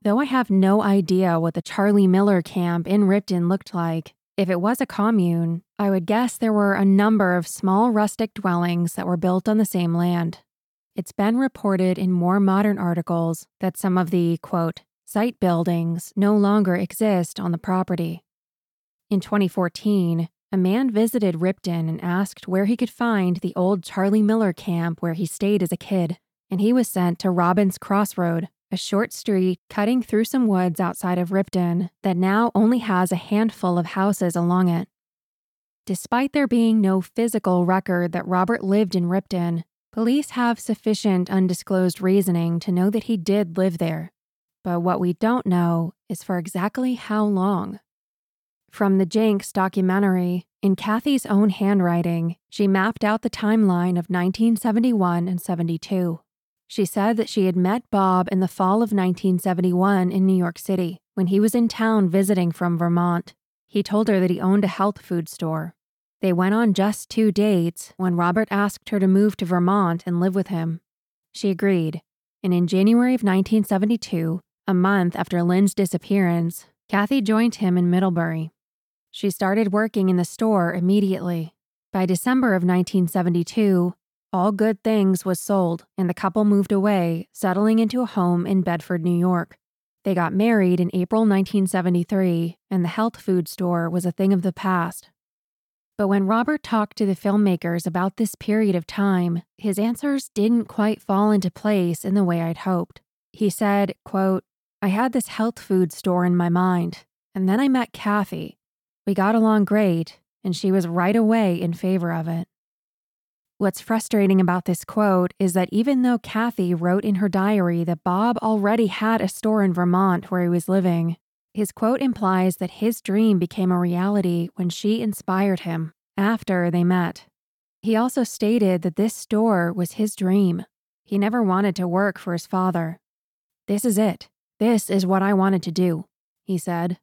Though 0.01 0.19
I 0.19 0.25
have 0.25 0.49
no 0.49 0.81
idea 0.81 1.41
what 1.41 1.55
the 1.55 1.61
Charlie 1.61 2.07
Miller 2.07 2.41
camp 2.41 2.87
in 2.87 3.03
Ripton 3.03 3.49
looked 3.49 3.73
like, 3.73 4.13
if 4.37 4.49
it 4.49 4.61
was 4.61 4.79
a 4.79 4.85
commune, 4.85 5.61
I 5.77 5.89
would 5.89 6.05
guess 6.05 6.37
there 6.37 6.53
were 6.53 6.73
a 6.73 6.85
number 6.85 7.35
of 7.35 7.45
small 7.45 7.91
rustic 7.91 8.33
dwellings 8.33 8.93
that 8.93 9.05
were 9.05 9.17
built 9.17 9.49
on 9.49 9.57
the 9.57 9.65
same 9.65 9.93
land. 9.93 10.39
It's 10.95 11.11
been 11.11 11.37
reported 11.37 11.97
in 11.97 12.13
more 12.13 12.39
modern 12.39 12.77
articles 12.77 13.45
that 13.59 13.75
some 13.75 13.97
of 13.97 14.09
the, 14.09 14.37
quote, 14.41 14.83
site 15.03 15.37
buildings 15.41 16.13
no 16.15 16.33
longer 16.37 16.77
exist 16.77 17.37
on 17.37 17.51
the 17.51 17.57
property. 17.57 18.23
In 19.09 19.19
2014, 19.19 20.29
a 20.53 20.57
man 20.57 20.91
visited 20.91 21.41
Ripton 21.41 21.89
and 21.89 22.01
asked 22.01 22.47
where 22.47 22.65
he 22.65 22.77
could 22.77 22.89
find 22.89 23.37
the 23.37 23.53
old 23.57 23.83
Charlie 23.83 24.21
Miller 24.21 24.53
camp 24.53 25.01
where 25.01 25.13
he 25.13 25.25
stayed 25.25 25.61
as 25.61 25.73
a 25.73 25.77
kid, 25.77 26.19
and 26.49 26.61
he 26.61 26.71
was 26.71 26.87
sent 26.87 27.19
to 27.19 27.29
Robbins 27.29 27.77
Crossroad, 27.77 28.47
a 28.71 28.77
short 28.77 29.11
street 29.11 29.59
cutting 29.69 30.01
through 30.01 30.25
some 30.25 30.47
woods 30.47 30.79
outside 30.79 31.17
of 31.17 31.31
Ripton 31.31 31.89
that 32.03 32.17
now 32.17 32.51
only 32.53 32.79
has 32.79 33.11
a 33.11 33.15
handful 33.15 33.77
of 33.77 33.87
houses 33.87 34.35
along 34.35 34.69
it. 34.69 34.87
Despite 35.85 36.33
there 36.33 36.47
being 36.47 36.79
no 36.79 37.01
physical 37.01 37.65
record 37.65 38.11
that 38.11 38.27
Robert 38.27 38.63
lived 38.63 38.95
in 38.95 39.07
Ripton, 39.07 39.63
police 39.91 40.31
have 40.31 40.59
sufficient 40.59 41.31
undisclosed 41.31 41.99
reasoning 41.99 42.59
to 42.59 42.71
know 42.71 42.91
that 42.91 43.05
he 43.05 43.17
did 43.17 43.57
live 43.57 43.79
there. 43.79 44.11
But 44.63 44.81
what 44.81 44.99
we 44.99 45.13
don't 45.13 45.47
know 45.47 45.93
is 46.07 46.21
for 46.21 46.37
exactly 46.37 46.93
how 46.93 47.25
long. 47.25 47.79
From 48.69 48.99
the 48.99 49.05
Jinx 49.05 49.51
documentary, 49.51 50.45
in 50.61 50.75
Kathy's 50.75 51.25
own 51.25 51.49
handwriting, 51.49 52.35
she 52.49 52.67
mapped 52.67 53.03
out 53.03 53.23
the 53.23 53.29
timeline 53.29 53.97
of 53.97 54.09
1971 54.09 55.27
and 55.27 55.41
72. 55.41 56.19
She 56.69 56.85
said 56.85 57.17
that 57.17 57.27
she 57.27 57.47
had 57.47 57.55
met 57.55 57.89
Bob 57.89 58.29
in 58.31 58.41
the 58.41 58.47
fall 58.47 58.75
of 58.75 58.93
1971 58.93 60.11
in 60.11 60.25
New 60.27 60.37
York 60.37 60.59
City 60.59 60.99
when 61.15 61.25
he 61.27 61.39
was 61.39 61.55
in 61.55 61.67
town 61.67 62.07
visiting 62.07 62.51
from 62.51 62.77
Vermont. 62.77 63.33
He 63.67 63.81
told 63.81 64.07
her 64.07 64.19
that 64.19 64.29
he 64.29 64.39
owned 64.39 64.63
a 64.63 64.67
health 64.67 65.01
food 65.01 65.27
store. 65.27 65.73
They 66.21 66.31
went 66.31 66.53
on 66.53 66.75
just 66.75 67.09
two 67.09 67.31
dates 67.31 67.93
when 67.97 68.15
Robert 68.15 68.47
asked 68.51 68.87
her 68.89 68.99
to 68.99 69.07
move 69.07 69.35
to 69.37 69.45
Vermont 69.45 70.03
and 70.05 70.19
live 70.19 70.35
with 70.35 70.49
him. 70.49 70.79
She 71.31 71.49
agreed, 71.49 72.03
and 72.43 72.53
in 72.53 72.67
January 72.67 73.15
of 73.15 73.23
1972, 73.23 74.39
a 74.67 74.73
month 74.75 75.15
after 75.15 75.41
Lynn's 75.41 75.73
disappearance, 75.73 76.67
Kathy 76.87 77.19
joined 77.19 77.55
him 77.55 77.79
in 77.79 77.89
Middlebury. 77.89 78.51
She 79.09 79.31
started 79.31 79.73
working 79.73 80.09
in 80.09 80.17
the 80.17 80.23
store 80.23 80.75
immediately. 80.75 81.55
By 81.91 82.05
December 82.05 82.49
of 82.49 82.61
1972, 82.61 83.95
all 84.31 84.51
Good 84.51 84.83
Things 84.83 85.25
was 85.25 85.39
sold, 85.39 85.85
and 85.97 86.09
the 86.09 86.13
couple 86.13 86.45
moved 86.45 86.71
away, 86.71 87.27
settling 87.33 87.79
into 87.79 88.01
a 88.01 88.05
home 88.05 88.45
in 88.45 88.61
Bedford, 88.61 89.03
New 89.03 89.17
York. 89.17 89.57
They 90.03 90.13
got 90.13 90.33
married 90.33 90.79
in 90.79 90.91
April 90.93 91.21
1973, 91.21 92.57
and 92.69 92.83
the 92.83 92.89
health 92.89 93.19
food 93.19 93.47
store 93.47 93.89
was 93.89 94.05
a 94.05 94.11
thing 94.11 94.31
of 94.31 94.43
the 94.43 94.53
past. 94.53 95.09
But 95.97 96.07
when 96.07 96.27
Robert 96.27 96.63
talked 96.63 96.97
to 96.97 97.05
the 97.05 97.15
filmmakers 97.15 97.85
about 97.85 98.17
this 98.17 98.35
period 98.35 98.75
of 98.75 98.87
time, 98.87 99.41
his 99.57 99.79
answers 99.79 100.29
didn't 100.33 100.65
quite 100.65 101.01
fall 101.01 101.31
into 101.31 101.51
place 101.51 102.05
in 102.05 102.13
the 102.13 102.23
way 102.23 102.41
I'd 102.41 102.59
hoped. 102.59 103.01
He 103.33 103.49
said, 103.49 103.95
quote, 104.05 104.43
I 104.81 104.87
had 104.87 105.11
this 105.11 105.27
health 105.27 105.59
food 105.59 105.91
store 105.91 106.23
in 106.23 106.37
my 106.37 106.49
mind, 106.49 107.03
and 107.35 107.49
then 107.49 107.59
I 107.59 107.67
met 107.67 107.91
Kathy. 107.91 108.57
We 109.05 109.13
got 109.13 109.35
along 109.35 109.65
great, 109.65 110.19
and 110.43 110.55
she 110.55 110.71
was 110.71 110.87
right 110.87 111.15
away 111.15 111.59
in 111.59 111.73
favor 111.73 112.13
of 112.13 112.27
it. 112.27 112.47
What's 113.59 113.81
frustrating 113.81 114.39
about 114.39 114.63
this 114.63 114.85
quote 114.85 115.33
is 115.37 115.51
that 115.51 115.67
even 115.69 116.01
though 116.01 116.17
Kathy 116.17 116.73
wrote 116.73 117.03
in 117.03 117.15
her 117.15 117.27
diary 117.27 117.83
that 117.83 118.05
Bob 118.05 118.37
already 118.37 118.87
had 118.87 119.19
a 119.19 119.27
store 119.27 119.63
in 119.63 119.73
Vermont 119.73 120.31
where 120.31 120.43
he 120.43 120.47
was 120.47 120.69
living, 120.69 121.17
his 121.53 121.73
quote 121.73 122.01
implies 122.01 122.55
that 122.55 122.79
his 122.79 123.01
dream 123.01 123.37
became 123.37 123.69
a 123.69 123.77
reality 123.77 124.47
when 124.55 124.69
she 124.69 125.01
inspired 125.01 125.59
him 125.61 125.91
after 126.15 126.71
they 126.71 126.85
met. 126.85 127.25
He 127.81 127.97
also 127.97 128.23
stated 128.23 128.81
that 128.83 128.95
this 128.95 129.13
store 129.13 129.73
was 129.73 129.99
his 129.99 130.15
dream. 130.15 130.63
He 131.03 131.17
never 131.17 131.43
wanted 131.43 131.75
to 131.75 131.85
work 131.85 132.17
for 132.17 132.31
his 132.31 132.47
father. 132.47 133.01
This 133.67 133.83
is 133.83 133.97
it. 133.97 134.29
This 134.59 134.89
is 134.89 135.05
what 135.05 135.21
I 135.21 135.33
wanted 135.33 135.63
to 135.63 135.71
do, 135.71 136.05
he 136.45 136.57
said. 136.57 136.97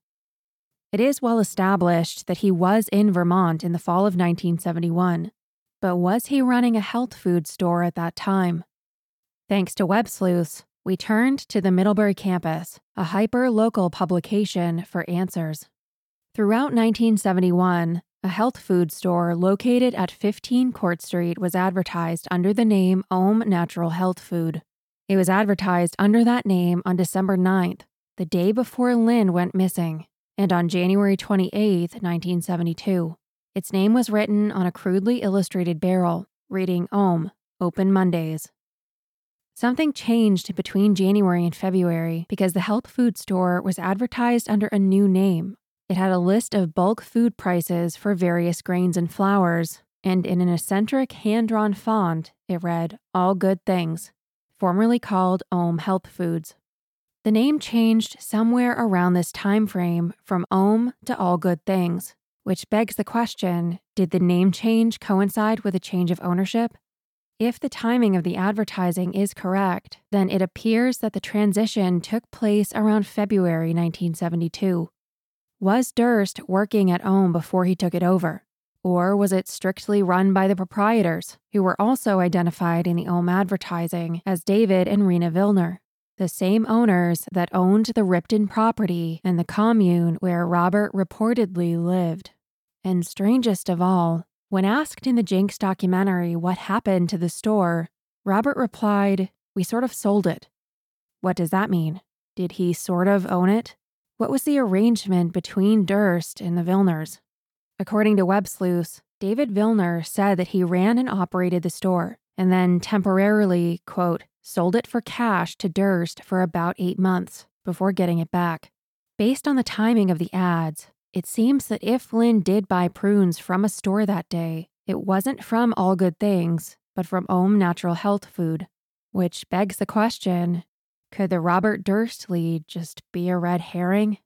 It 0.91 1.01
is 1.01 1.21
well 1.21 1.39
established 1.39 2.27
that 2.29 2.39
he 2.39 2.51
was 2.51 2.89
in 2.91 3.13
Vermont 3.13 3.63
in 3.63 3.73
the 3.73 3.79
fall 3.79 4.07
of 4.07 4.17
1971. 4.17 5.33
But 5.83 5.97
was 5.97 6.27
he 6.27 6.41
running 6.41 6.77
a 6.77 6.81
health 6.81 7.15
food 7.15 7.47
store 7.47 7.83
at 7.83 7.95
that 7.97 8.17
time? 8.17 8.65
Thanks 9.49 9.75
to 9.75 9.87
Web 9.87 10.09
Sleuths, 10.09 10.65
we 10.85 10.97
turned 10.97 11.39
to 11.49 11.61
the 11.61 11.71
Middlebury 11.71 12.15
campus, 12.15 12.81
a 12.97 13.05
hyper 13.05 13.51
local 13.51 13.91
publication, 13.91 14.85
for 14.85 15.09
answers. 15.09 15.67
Throughout 16.35 16.73
1971, 16.73 18.03
a 18.23 18.29
health 18.29 18.59
food 18.59 18.91
store 18.91 19.37
located 19.37 19.95
at 19.95 20.11
15 20.11 20.73
Court 20.73 21.03
Street 21.03 21.39
was 21.39 21.55
advertised 21.55 22.27
under 22.31 22.53
the 22.53 22.65
name 22.65 23.05
Ohm 23.11 23.43
Natural 23.47 23.91
Health 23.91 24.19
Food. 24.19 24.63
It 25.09 25.17
was 25.17 25.29
advertised 25.29 25.95
under 25.99 26.25
that 26.25 26.47
name 26.47 26.83
on 26.85 26.97
December 26.97 27.37
9th, 27.37 27.83
the 28.17 28.25
day 28.25 28.51
before 28.51 28.97
Lynn 28.97 29.33
went 29.33 29.55
missing, 29.55 30.07
and 30.39 30.53
on 30.53 30.69
January 30.69 31.17
28, 31.17 31.53
1972. 32.03 33.17
Its 33.57 33.73
name 33.73 33.95
was 33.95 34.11
written 34.11 34.53
on 34.53 34.67
a 34.67 34.71
crudely 34.71 35.23
illustrated 35.23 35.81
barrel, 35.81 36.27
reading 36.51 36.87
Ohm, 36.93 37.31
Open 37.59 37.91
Mondays. 37.91 38.53
Something 39.55 39.95
changed 39.95 40.55
between 40.55 40.95
January 40.95 41.43
and 41.43 41.57
February 41.57 42.27
because 42.29 42.53
the 42.53 42.61
health 42.61 42.87
food 42.87 43.17
store 43.17 43.63
was 43.63 43.79
advertised 43.79 44.51
under 44.51 44.67
a 44.67 44.79
new 44.79 45.09
name. 45.09 45.57
It 45.89 45.97
had 45.97 46.11
a 46.13 46.19
list 46.19 46.55
of 46.55 46.75
bulk 46.75 47.01
food 47.01 47.39
prices 47.39 47.97
for 47.97 48.15
various 48.15 48.61
grains 48.61 48.95
and 48.95 49.11
flours, 49.11 49.81
and 50.05 50.27
in 50.27 50.43
an 50.43 50.51
eccentric 50.51 51.13
hand 51.13 51.49
drawn 51.49 51.73
font, 51.73 52.33
it 52.49 52.63
read 52.63 52.99
All 53.15 53.35
Good 53.35 53.65
Things, 53.65 54.13
formerly 54.51 54.99
called 54.99 55.43
Ohm 55.51 55.79
Health 55.79 56.09
Foods. 56.09 56.57
The 57.25 57.33
name 57.33 57.59
changed 57.59 58.19
somewhere 58.21 58.73
around 58.73 59.15
this 59.15 59.33
time 59.33 59.67
frame 59.67 60.13
from 60.23 60.45
Ohm 60.51 60.93
to 61.07 61.17
All 61.17 61.39
Good 61.39 61.65
Things, 61.65 62.16
which 62.47 62.71
begs 62.71 62.95
the 62.95 63.03
question 63.03 63.81
did 63.97 64.11
the 64.11 64.21
name 64.21 64.53
change 64.53 65.01
coincide 65.01 65.59
with 65.65 65.75
a 65.75 65.81
change 65.81 66.13
of 66.13 66.21
ownership? 66.23 66.79
If 67.41 67.59
the 67.59 67.69
timing 67.69 68.15
of 68.15 68.23
the 68.23 68.37
advertising 68.37 69.15
is 69.15 69.35
correct, 69.35 69.99
then 70.13 70.31
it 70.31 70.41
appears 70.41 70.99
that 70.99 71.13
the 71.13 71.19
transition 71.19 72.01
took 72.01 72.31
place 72.31 72.73
around 72.73 73.05
February 73.05 73.75
1972. 73.75 74.89
Was 75.59 75.91
Durst 75.91 76.49
working 76.49 76.89
at 76.89 77.05
Ohm 77.05 77.33
before 77.33 77.65
he 77.65 77.75
took 77.75 77.97
it 77.97 78.05
over? 78.05 78.45
Or 78.85 79.17
was 79.17 79.33
it 79.33 79.49
strictly 79.49 80.01
run 80.01 80.33
by 80.33 80.47
the 80.47 80.55
proprietors, 80.55 81.39
who 81.53 81.65
were 81.65 81.81
also 81.81 82.21
identified 82.21 82.87
in 82.87 82.95
the 82.95 83.09
Ohm 83.09 83.29
advertising 83.29 84.23
as 84.25 84.45
David 84.45 84.87
and 84.87 85.05
Rena 85.05 85.33
Vilner, 85.33 85.79
the 86.17 86.29
same 86.29 86.65
owners 86.69 87.25
that 87.33 87.49
owned 87.53 87.87
the 87.97 88.05
Ripton 88.05 88.47
property 88.47 89.21
and 89.25 89.37
the 89.37 89.45
commune 89.45 90.15
where 90.21 90.47
Robert 90.47 90.93
reportedly 90.93 91.77
lived? 91.77 92.31
And 92.87 93.05
strangest 93.05 93.69
of 93.69 93.83
all, 93.83 94.29
when 94.49 94.65
asked 94.65 95.09
in 95.09 95.17
the 95.17 95.25
Jinx 95.25 95.59
documentary 95.59 96.37
what 96.37 96.57
happened 96.57 97.09
to 97.09 97.19
the 97.19 97.29
store, 97.29 97.89
Robert 98.25 98.57
replied, 98.57 99.31
We 99.57 99.65
sort 99.65 99.83
of 99.83 99.93
sold 99.93 100.25
it. 100.25 100.49
What 101.21 101.35
does 101.35 101.51
that 101.51 101.69
mean? 101.69 102.01
Did 102.37 102.53
he 102.53 102.73
sort 102.73 103.09
of 103.09 103.27
own 103.27 103.49
it? 103.49 103.75
What 104.19 104.31
was 104.31 104.45
the 104.45 104.61
arrangement 104.61 105.33
between 105.33 105.85
Durst 105.85 106.41
and 106.41 106.57
the 106.57 106.63
Vilners? 106.63 107.19
According 107.81 108.19
to 108.19 108.25
Web 108.25 108.47
Sleuths, 108.47 109.03
David 109.19 109.51
Vilner 109.51 110.07
said 110.07 110.37
that 110.37 110.49
he 110.49 110.63
ran 110.63 110.97
and 110.97 111.11
operated 111.11 111.65
the 111.65 111.71
store 111.71 112.19
and 112.39 112.53
then 112.53 112.79
temporarily, 112.79 113.81
quote, 113.85 114.23
sold 114.43 114.77
it 114.77 114.87
for 114.87 115.01
cash 115.01 115.57
to 115.57 115.69
Durst 115.69 116.23
for 116.23 116.41
about 116.41 116.77
eight 116.79 117.01
months 117.01 117.47
before 117.65 117.91
getting 117.91 118.21
it 118.21 118.31
back. 118.31 118.71
Based 119.19 119.49
on 119.49 119.57
the 119.57 119.65
timing 119.65 120.09
of 120.09 120.21
the 120.21 120.33
ads, 120.33 120.87
it 121.17 121.25
seems 121.25 121.69
that 121.69 121.83
if 121.83 122.13
Lynn 122.13 122.41
did 122.41 122.69
buy 122.69 122.89
prunes 122.89 123.39
from 123.39 123.65
a 123.65 123.71
store 123.71 124.05
that 124.05 124.29
day, 124.29 124.69
it 124.87 125.01
wasn't 125.01 125.43
from 125.43 125.73
All 125.75 125.97
Good 125.97 126.19
Things, 126.19 126.77
but 126.95 127.07
from 127.07 127.25
Ohm 127.31 127.59
Natural 127.59 127.95
Health 127.95 128.27
Food. 128.27 128.67
Which 129.13 129.49
begs 129.49 129.77
the 129.77 129.87
question 129.87 130.63
could 131.11 131.31
the 131.31 131.41
Robert 131.41 131.83
Durst 131.83 132.29
lead 132.29 132.69
just 132.69 133.01
be 133.15 133.31
a 133.31 133.39
red 133.39 133.63
herring? 133.63 134.19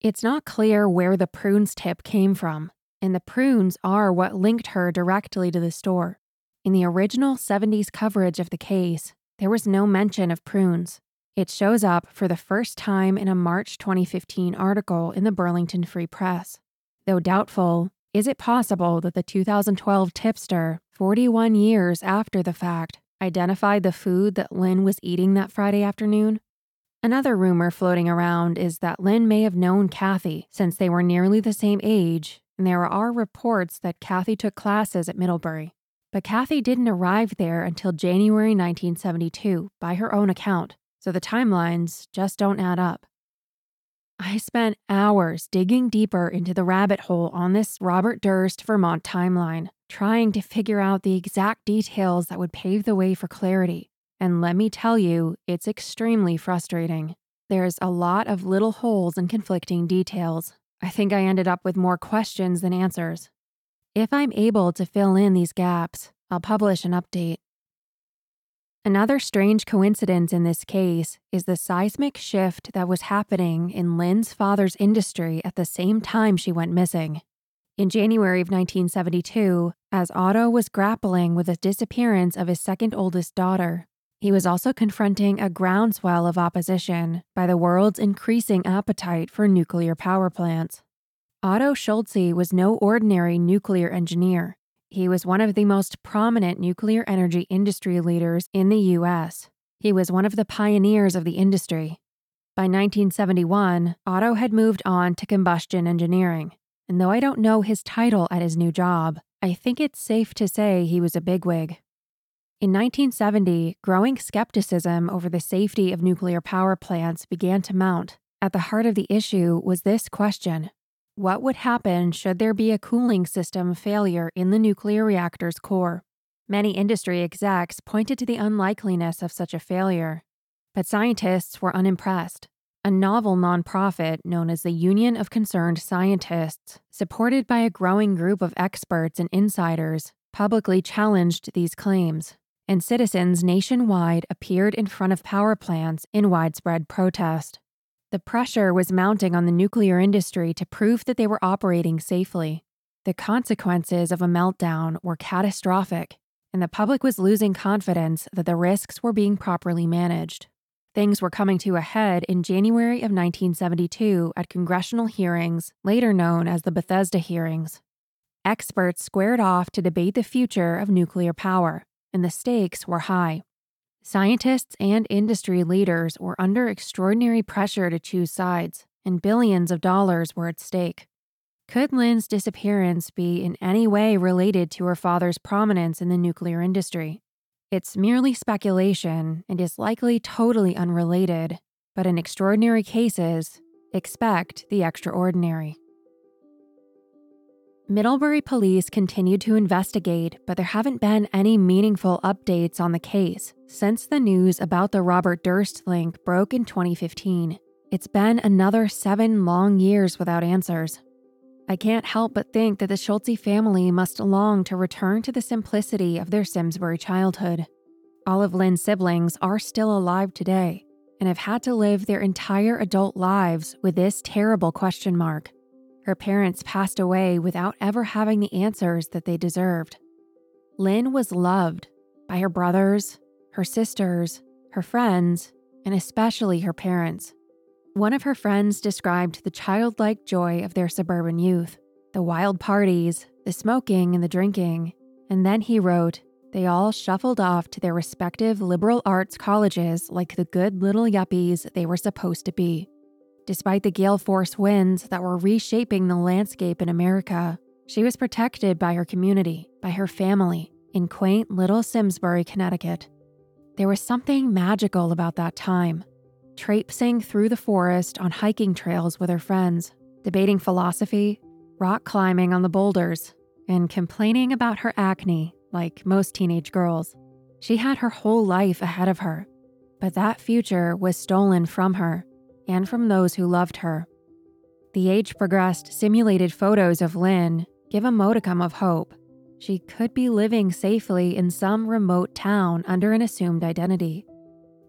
It's 0.00 0.22
not 0.22 0.46
clear 0.46 0.88
where 0.88 1.18
the 1.18 1.26
prunes 1.26 1.74
tip 1.74 2.02
came 2.02 2.34
from, 2.34 2.72
and 3.02 3.14
the 3.14 3.20
prunes 3.20 3.76
are 3.84 4.10
what 4.10 4.34
linked 4.34 4.68
her 4.68 4.90
directly 4.90 5.50
to 5.50 5.60
the 5.60 5.70
store. 5.70 6.18
In 6.64 6.72
the 6.72 6.86
original 6.86 7.36
70s 7.36 7.92
coverage 7.92 8.40
of 8.40 8.48
the 8.48 8.56
case, 8.56 9.12
there 9.38 9.50
was 9.50 9.66
no 9.66 9.86
mention 9.86 10.30
of 10.30 10.46
prunes. 10.46 11.02
It 11.38 11.50
shows 11.50 11.84
up 11.84 12.08
for 12.12 12.26
the 12.26 12.36
first 12.36 12.76
time 12.76 13.16
in 13.16 13.28
a 13.28 13.34
March 13.36 13.78
2015 13.78 14.56
article 14.56 15.12
in 15.12 15.22
the 15.22 15.30
Burlington 15.30 15.84
Free 15.84 16.08
Press. 16.08 16.58
Though 17.06 17.20
doubtful, 17.20 17.90
is 18.12 18.26
it 18.26 18.38
possible 18.38 19.00
that 19.00 19.14
the 19.14 19.22
2012 19.22 20.12
tipster, 20.12 20.80
41 20.90 21.54
years 21.54 22.02
after 22.02 22.42
the 22.42 22.52
fact, 22.52 22.98
identified 23.22 23.84
the 23.84 23.92
food 23.92 24.34
that 24.34 24.50
Lynn 24.50 24.82
was 24.82 24.98
eating 25.00 25.34
that 25.34 25.52
Friday 25.52 25.84
afternoon? 25.84 26.40
Another 27.04 27.36
rumor 27.36 27.70
floating 27.70 28.08
around 28.08 28.58
is 28.58 28.80
that 28.80 28.98
Lynn 28.98 29.28
may 29.28 29.42
have 29.42 29.54
known 29.54 29.88
Kathy 29.88 30.48
since 30.50 30.74
they 30.74 30.88
were 30.88 31.04
nearly 31.04 31.38
the 31.38 31.52
same 31.52 31.78
age, 31.84 32.40
and 32.58 32.66
there 32.66 32.84
are 32.84 33.12
reports 33.12 33.78
that 33.78 34.00
Kathy 34.00 34.34
took 34.34 34.56
classes 34.56 35.08
at 35.08 35.16
Middlebury. 35.16 35.76
But 36.12 36.24
Kathy 36.24 36.60
didn't 36.60 36.88
arrive 36.88 37.36
there 37.38 37.62
until 37.62 37.92
January 37.92 38.56
1972 38.56 39.70
by 39.80 39.94
her 39.94 40.12
own 40.12 40.30
account, 40.30 40.74
so 41.08 41.12
the 41.12 41.22
timelines 41.22 42.06
just 42.12 42.38
don't 42.38 42.60
add 42.60 42.78
up. 42.78 43.06
I 44.20 44.36
spent 44.36 44.76
hours 44.90 45.48
digging 45.50 45.88
deeper 45.88 46.28
into 46.28 46.52
the 46.52 46.64
rabbit 46.64 47.00
hole 47.00 47.30
on 47.32 47.54
this 47.54 47.78
Robert 47.80 48.20
Durst 48.20 48.62
Vermont 48.66 49.02
timeline, 49.02 49.68
trying 49.88 50.32
to 50.32 50.42
figure 50.42 50.80
out 50.80 51.04
the 51.04 51.16
exact 51.16 51.64
details 51.64 52.26
that 52.26 52.38
would 52.38 52.52
pave 52.52 52.84
the 52.84 52.94
way 52.94 53.14
for 53.14 53.26
clarity. 53.26 53.88
And 54.20 54.42
let 54.42 54.54
me 54.54 54.68
tell 54.68 54.98
you, 54.98 55.36
it's 55.46 55.66
extremely 55.66 56.36
frustrating. 56.36 57.14
There's 57.48 57.78
a 57.80 57.88
lot 57.88 58.26
of 58.26 58.44
little 58.44 58.72
holes 58.72 59.16
and 59.16 59.30
conflicting 59.30 59.86
details. 59.86 60.52
I 60.82 60.90
think 60.90 61.14
I 61.14 61.22
ended 61.22 61.48
up 61.48 61.60
with 61.64 61.74
more 61.74 61.96
questions 61.96 62.60
than 62.60 62.74
answers. 62.74 63.30
If 63.94 64.12
I'm 64.12 64.32
able 64.34 64.74
to 64.74 64.84
fill 64.84 65.16
in 65.16 65.32
these 65.32 65.54
gaps, 65.54 66.12
I'll 66.30 66.38
publish 66.38 66.84
an 66.84 66.92
update. 66.92 67.38
Another 68.88 69.18
strange 69.18 69.66
coincidence 69.66 70.32
in 70.32 70.44
this 70.44 70.64
case 70.64 71.18
is 71.30 71.44
the 71.44 71.56
seismic 71.56 72.16
shift 72.16 72.72
that 72.72 72.88
was 72.88 73.02
happening 73.12 73.68
in 73.68 73.98
Lynn's 73.98 74.32
father's 74.32 74.76
industry 74.76 75.42
at 75.44 75.56
the 75.56 75.66
same 75.66 76.00
time 76.00 76.38
she 76.38 76.52
went 76.52 76.72
missing. 76.72 77.20
In 77.76 77.90
January 77.90 78.40
of 78.40 78.48
1972, 78.48 79.74
as 79.92 80.10
Otto 80.14 80.48
was 80.48 80.70
grappling 80.70 81.34
with 81.34 81.48
the 81.48 81.56
disappearance 81.56 82.34
of 82.34 82.48
his 82.48 82.62
second 82.62 82.94
oldest 82.94 83.34
daughter, 83.34 83.86
he 84.22 84.32
was 84.32 84.46
also 84.46 84.72
confronting 84.72 85.38
a 85.38 85.50
groundswell 85.50 86.26
of 86.26 86.38
opposition 86.38 87.22
by 87.36 87.46
the 87.46 87.58
world's 87.58 87.98
increasing 87.98 88.64
appetite 88.64 89.30
for 89.30 89.46
nuclear 89.46 89.94
power 89.94 90.30
plants. 90.30 90.82
Otto 91.42 91.74
Schulze 91.74 92.32
was 92.32 92.54
no 92.54 92.76
ordinary 92.76 93.38
nuclear 93.38 93.90
engineer. 93.90 94.57
He 94.90 95.06
was 95.06 95.26
one 95.26 95.42
of 95.42 95.54
the 95.54 95.66
most 95.66 96.02
prominent 96.02 96.58
nuclear 96.58 97.04
energy 97.06 97.46
industry 97.50 98.00
leaders 98.00 98.48
in 98.54 98.70
the 98.70 98.78
U.S. 98.96 99.50
He 99.80 99.92
was 99.92 100.10
one 100.10 100.24
of 100.24 100.34
the 100.34 100.46
pioneers 100.46 101.14
of 101.14 101.24
the 101.24 101.32
industry. 101.32 102.00
By 102.56 102.62
1971, 102.62 103.96
Otto 104.06 104.34
had 104.34 104.52
moved 104.52 104.82
on 104.86 105.14
to 105.16 105.26
combustion 105.26 105.86
engineering, 105.86 106.52
and 106.88 106.98
though 106.98 107.10
I 107.10 107.20
don't 107.20 107.38
know 107.38 107.60
his 107.60 107.82
title 107.82 108.26
at 108.30 108.40
his 108.40 108.56
new 108.56 108.72
job, 108.72 109.20
I 109.42 109.52
think 109.52 109.78
it's 109.78 110.00
safe 110.00 110.32
to 110.34 110.48
say 110.48 110.86
he 110.86 111.02
was 111.02 111.14
a 111.14 111.20
bigwig. 111.20 111.76
In 112.60 112.72
1970, 112.72 113.76
growing 113.82 114.16
skepticism 114.16 115.10
over 115.10 115.28
the 115.28 115.38
safety 115.38 115.92
of 115.92 116.02
nuclear 116.02 116.40
power 116.40 116.76
plants 116.76 117.26
began 117.26 117.60
to 117.62 117.76
mount. 117.76 118.18
At 118.40 118.52
the 118.52 118.70
heart 118.70 118.86
of 118.86 118.94
the 118.94 119.06
issue 119.10 119.60
was 119.62 119.82
this 119.82 120.08
question 120.08 120.70
What 121.18 121.42
would 121.42 121.56
happen 121.56 122.12
should 122.12 122.38
there 122.38 122.54
be 122.54 122.70
a 122.70 122.78
cooling 122.78 123.26
system 123.26 123.74
failure 123.74 124.30
in 124.36 124.50
the 124.50 124.58
nuclear 124.60 125.04
reactor's 125.04 125.58
core? 125.58 126.04
Many 126.48 126.76
industry 126.76 127.24
execs 127.24 127.80
pointed 127.80 128.20
to 128.20 128.24
the 128.24 128.36
unlikeliness 128.36 129.20
of 129.20 129.32
such 129.32 129.52
a 129.52 129.58
failure, 129.58 130.22
but 130.76 130.86
scientists 130.86 131.60
were 131.60 131.74
unimpressed. 131.74 132.46
A 132.84 132.92
novel 132.92 133.36
nonprofit 133.36 134.18
known 134.24 134.48
as 134.48 134.62
the 134.62 134.70
Union 134.70 135.16
of 135.16 135.28
Concerned 135.28 135.80
Scientists, 135.80 136.78
supported 136.88 137.48
by 137.48 137.58
a 137.58 137.68
growing 137.68 138.14
group 138.14 138.40
of 138.40 138.54
experts 138.56 139.18
and 139.18 139.28
insiders, 139.32 140.12
publicly 140.32 140.80
challenged 140.80 141.52
these 141.52 141.74
claims 141.74 142.36
and 142.68 142.80
citizens 142.80 143.42
nationwide 143.42 144.24
appeared 144.30 144.74
in 144.76 144.86
front 144.86 145.12
of 145.12 145.24
power 145.24 145.56
plants 145.56 146.06
in 146.12 146.30
widespread 146.30 146.86
protest. 146.86 147.58
The 148.10 148.18
pressure 148.18 148.72
was 148.72 148.90
mounting 148.90 149.36
on 149.36 149.44
the 149.44 149.52
nuclear 149.52 150.00
industry 150.00 150.54
to 150.54 150.66
prove 150.66 151.04
that 151.04 151.16
they 151.16 151.26
were 151.26 151.38
operating 151.42 152.00
safely. 152.00 152.64
The 153.04 153.14
consequences 153.14 154.10
of 154.10 154.22
a 154.22 154.26
meltdown 154.26 154.96
were 155.02 155.16
catastrophic, 155.16 156.16
and 156.52 156.62
the 156.62 156.68
public 156.68 157.04
was 157.04 157.18
losing 157.18 157.52
confidence 157.52 158.26
that 158.32 158.46
the 158.46 158.56
risks 158.56 159.02
were 159.02 159.12
being 159.12 159.36
properly 159.36 159.86
managed. 159.86 160.46
Things 160.94 161.20
were 161.20 161.30
coming 161.30 161.58
to 161.58 161.76
a 161.76 161.82
head 161.82 162.24
in 162.28 162.42
January 162.42 162.98
of 162.98 163.12
1972 163.12 164.32
at 164.36 164.48
congressional 164.48 165.06
hearings, 165.06 165.72
later 165.84 166.12
known 166.12 166.48
as 166.48 166.62
the 166.62 166.72
Bethesda 166.72 167.18
hearings. 167.18 167.82
Experts 168.44 169.04
squared 169.04 169.40
off 169.40 169.70
to 169.72 169.82
debate 169.82 170.14
the 170.14 170.22
future 170.22 170.76
of 170.76 170.88
nuclear 170.88 171.34
power 171.34 171.84
and 172.12 172.24
the 172.24 172.30
stakes 172.30 172.86
were 172.86 173.00
high. 173.00 173.42
Scientists 174.02 174.74
and 174.80 175.06
industry 175.10 175.64
leaders 175.64 176.16
were 176.18 176.40
under 176.40 176.68
extraordinary 176.68 177.42
pressure 177.42 177.90
to 177.90 177.98
choose 177.98 178.30
sides, 178.30 178.86
and 179.04 179.22
billions 179.22 179.70
of 179.70 179.80
dollars 179.80 180.34
were 180.34 180.48
at 180.48 180.60
stake. 180.60 181.06
Could 181.66 181.92
Lynn's 181.92 182.26
disappearance 182.26 183.10
be 183.10 183.44
in 183.44 183.56
any 183.60 183.86
way 183.86 184.16
related 184.16 184.70
to 184.72 184.84
her 184.86 184.96
father's 184.96 185.36
prominence 185.36 186.00
in 186.00 186.08
the 186.08 186.16
nuclear 186.16 186.62
industry? 186.62 187.20
It's 187.70 187.98
merely 187.98 188.32
speculation 188.32 189.44
and 189.46 189.60
is 189.60 189.78
likely 189.78 190.18
totally 190.18 190.74
unrelated, 190.74 191.58
but 191.94 192.06
in 192.06 192.16
extraordinary 192.16 192.82
cases, 192.82 193.60
expect 193.92 194.64
the 194.70 194.82
extraordinary. 194.82 195.76
Middlebury 197.90 198.42
police 198.42 198.90
continued 198.90 199.40
to 199.40 199.54
investigate, 199.54 200.36
but 200.46 200.58
there 200.58 200.66
haven't 200.66 201.00
been 201.00 201.26
any 201.32 201.56
meaningful 201.56 202.20
updates 202.22 202.80
on 202.80 202.92
the 202.92 202.98
case 202.98 203.54
since 203.66 204.06
the 204.06 204.20
news 204.20 204.60
about 204.60 204.92
the 204.92 205.00
Robert 205.00 205.42
Durst 205.42 205.86
link 205.86 206.22
broke 206.22 206.52
in 206.52 206.66
2015. 206.66 207.58
It's 207.90 208.06
been 208.06 208.40
another 208.40 208.88
seven 208.88 209.46
long 209.46 209.78
years 209.78 210.18
without 210.18 210.44
answers. 210.44 211.00
I 211.66 211.76
can't 211.76 212.04
help 212.04 212.34
but 212.34 212.52
think 212.52 212.78
that 212.78 212.88
the 212.88 212.98
Schulze 212.98 213.38
family 213.38 213.90
must 213.90 214.20
long 214.20 214.64
to 214.64 214.76
return 214.76 215.22
to 215.22 215.32
the 215.32 215.40
simplicity 215.40 216.18
of 216.18 216.30
their 216.30 216.44
Simsbury 216.44 216.98
childhood. 216.98 217.64
All 218.26 218.42
of 218.42 218.54
Lynn's 218.54 218.82
siblings 218.82 219.38
are 219.40 219.58
still 219.58 219.96
alive 219.96 220.34
today 220.34 220.84
and 221.20 221.26
have 221.26 221.38
had 221.38 221.62
to 221.62 221.74
live 221.74 222.04
their 222.04 222.20
entire 222.20 222.78
adult 222.78 223.16
lives 223.16 223.76
with 223.82 223.96
this 223.96 224.20
terrible 224.22 224.72
question 224.72 225.16
mark. 225.16 225.52
Her 226.08 226.14
parents 226.14 226.62
passed 226.64 226.98
away 226.98 227.38
without 227.38 227.74
ever 227.82 228.02
having 228.02 228.40
the 228.40 228.50
answers 228.50 229.08
that 229.08 229.26
they 229.26 229.36
deserved. 229.36 229.98
Lynn 230.78 231.12
was 231.12 231.32
loved 231.32 231.88
by 232.26 232.38
her 232.38 232.48
brothers, 232.48 233.18
her 233.52 233.62
sisters, 233.62 234.42
her 234.72 234.80
friends, 234.80 235.52
and 235.84 235.94
especially 235.94 236.60
her 236.60 236.72
parents. 236.72 237.34
One 237.92 238.14
of 238.14 238.22
her 238.22 238.34
friends 238.34 238.80
described 238.80 239.44
the 239.44 239.50
childlike 239.50 240.24
joy 240.24 240.64
of 240.64 240.72
their 240.72 240.88
suburban 240.88 241.38
youth, 241.38 241.76
the 242.14 242.22
wild 242.22 242.58
parties, 242.58 243.26
the 243.44 243.52
smoking 243.52 244.14
and 244.14 244.24
the 244.24 244.28
drinking, 244.28 244.94
and 245.28 245.44
then 245.44 245.60
he 245.60 245.78
wrote, 245.78 246.22
they 246.54 246.64
all 246.64 246.90
shuffled 246.90 247.38
off 247.38 247.68
to 247.68 247.80
their 247.80 247.92
respective 247.92 248.62
liberal 248.62 249.02
arts 249.04 249.36
colleges 249.36 250.08
like 250.08 250.36
the 250.36 250.46
good 250.46 250.80
little 250.80 251.04
yuppies 251.04 251.70
they 251.74 251.84
were 251.84 251.98
supposed 251.98 252.46
to 252.46 252.52
be. 252.52 252.88
Despite 253.48 253.82
the 253.82 253.90
gale 253.90 254.18
force 254.18 254.58
winds 254.58 255.04
that 255.04 255.22
were 255.22 255.38
reshaping 255.38 256.06
the 256.06 256.16
landscape 256.16 256.82
in 256.82 256.90
America, 256.90 257.58
she 257.86 258.02
was 258.02 258.14
protected 258.14 258.78
by 258.78 258.92
her 258.92 259.06
community, 259.06 259.70
by 259.80 259.88
her 259.88 260.06
family, 260.06 260.70
in 260.92 261.08
quaint 261.08 261.50
little 261.50 261.82
Simsbury, 261.82 262.44
Connecticut. 262.44 263.08
There 263.78 263.88
was 263.88 264.02
something 264.02 264.52
magical 264.52 265.12
about 265.12 265.36
that 265.36 265.56
time. 265.56 266.04
Traipsing 266.58 267.22
through 267.22 267.48
the 267.48 267.56
forest 267.56 268.18
on 268.18 268.32
hiking 268.32 268.74
trails 268.74 269.18
with 269.18 269.30
her 269.30 269.38
friends, 269.38 269.92
debating 270.24 270.58
philosophy, 270.58 271.40
rock 271.78 272.04
climbing 272.04 272.52
on 272.52 272.60
the 272.60 272.68
boulders, 272.68 273.32
and 273.66 273.88
complaining 273.88 274.52
about 274.52 274.80
her 274.80 274.92
acne 274.98 275.54
like 275.72 276.04
most 276.04 276.34
teenage 276.34 276.70
girls. 276.70 277.16
She 277.60 277.78
had 277.78 277.96
her 277.96 278.10
whole 278.10 278.44
life 278.44 278.82
ahead 278.82 279.08
of 279.08 279.20
her, 279.20 279.48
but 280.02 280.12
that 280.12 280.38
future 280.38 280.94
was 280.94 281.16
stolen 281.16 281.64
from 281.64 281.94
her 281.94 282.26
and 282.68 282.88
from 282.88 283.08
those 283.08 283.34
who 283.34 283.46
loved 283.46 283.78
her. 283.78 284.06
The 284.94 285.10
age 285.10 285.36
progressed 285.36 285.92
simulated 285.92 286.52
photos 286.52 287.02
of 287.02 287.16
Lynn 287.16 287.66
give 287.90 288.04
a 288.04 288.12
modicum 288.12 288.60
of 288.60 288.74
hope. 288.74 289.14
She 289.58 289.78
could 289.78 290.14
be 290.14 290.28
living 290.28 290.72
safely 290.72 291.36
in 291.36 291.50
some 291.50 291.88
remote 291.88 292.34
town 292.34 292.84
under 292.86 293.12
an 293.12 293.22
assumed 293.22 293.64
identity. 293.64 294.24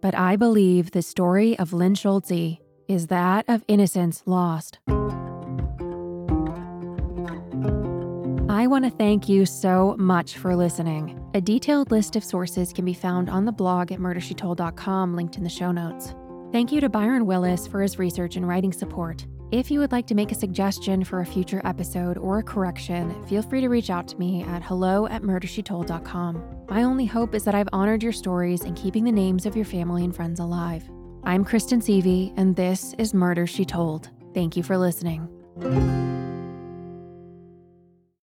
But 0.01 0.15
I 0.15 0.35
believe 0.35 0.91
the 0.91 1.01
story 1.01 1.57
of 1.57 1.73
Lynn 1.73 1.95
Schulze 1.95 2.59
is 2.87 3.07
that 3.07 3.45
of 3.47 3.63
innocence 3.67 4.23
lost. 4.25 4.79
I 8.49 8.67
want 8.67 8.85
to 8.85 8.91
thank 8.91 9.29
you 9.29 9.45
so 9.45 9.95
much 9.97 10.37
for 10.37 10.55
listening. 10.55 11.19
A 11.33 11.41
detailed 11.41 11.91
list 11.91 12.15
of 12.15 12.23
sources 12.23 12.73
can 12.73 12.83
be 12.83 12.93
found 12.93 13.29
on 13.29 13.45
the 13.45 13.51
blog 13.51 13.91
at 13.91 13.99
murdershetold.com, 13.99 15.15
linked 15.15 15.37
in 15.37 15.43
the 15.43 15.49
show 15.49 15.71
notes. 15.71 16.15
Thank 16.51 16.71
you 16.71 16.81
to 16.81 16.89
Byron 16.89 17.27
Willis 17.27 17.67
for 17.67 17.79
his 17.81 17.99
research 17.99 18.35
and 18.35 18.47
writing 18.47 18.73
support. 18.73 19.27
If 19.51 19.69
you 19.69 19.79
would 19.79 19.91
like 19.91 20.07
to 20.07 20.15
make 20.15 20.31
a 20.31 20.35
suggestion 20.35 21.03
for 21.03 21.21
a 21.21 21.25
future 21.25 21.61
episode 21.63 22.17
or 22.17 22.39
a 22.39 22.43
correction, 22.43 23.23
feel 23.27 23.43
free 23.43 23.61
to 23.61 23.67
reach 23.67 23.91
out 23.91 24.07
to 24.07 24.17
me 24.17 24.43
at 24.43 24.63
hello 24.63 25.05
at 25.07 25.21
murdershetold.com. 25.21 26.65
My 26.67 26.83
only 26.83 27.05
hope 27.05 27.35
is 27.35 27.43
that 27.43 27.53
I've 27.53 27.69
honored 27.71 28.01
your 28.01 28.11
stories 28.11 28.61
and 28.61 28.75
keeping 28.75 29.03
the 29.03 29.11
names 29.11 29.45
of 29.45 29.55
your 29.55 29.65
family 29.65 30.03
and 30.03 30.15
friends 30.15 30.39
alive. 30.39 30.89
I'm 31.23 31.45
Kristen 31.45 31.81
Seavey, 31.81 32.33
and 32.35 32.55
this 32.55 32.95
is 32.97 33.13
Murder 33.13 33.45
She 33.45 33.63
Told. 33.63 34.09
Thank 34.33 34.57
you 34.57 34.63
for 34.63 34.77
listening. 34.77 35.27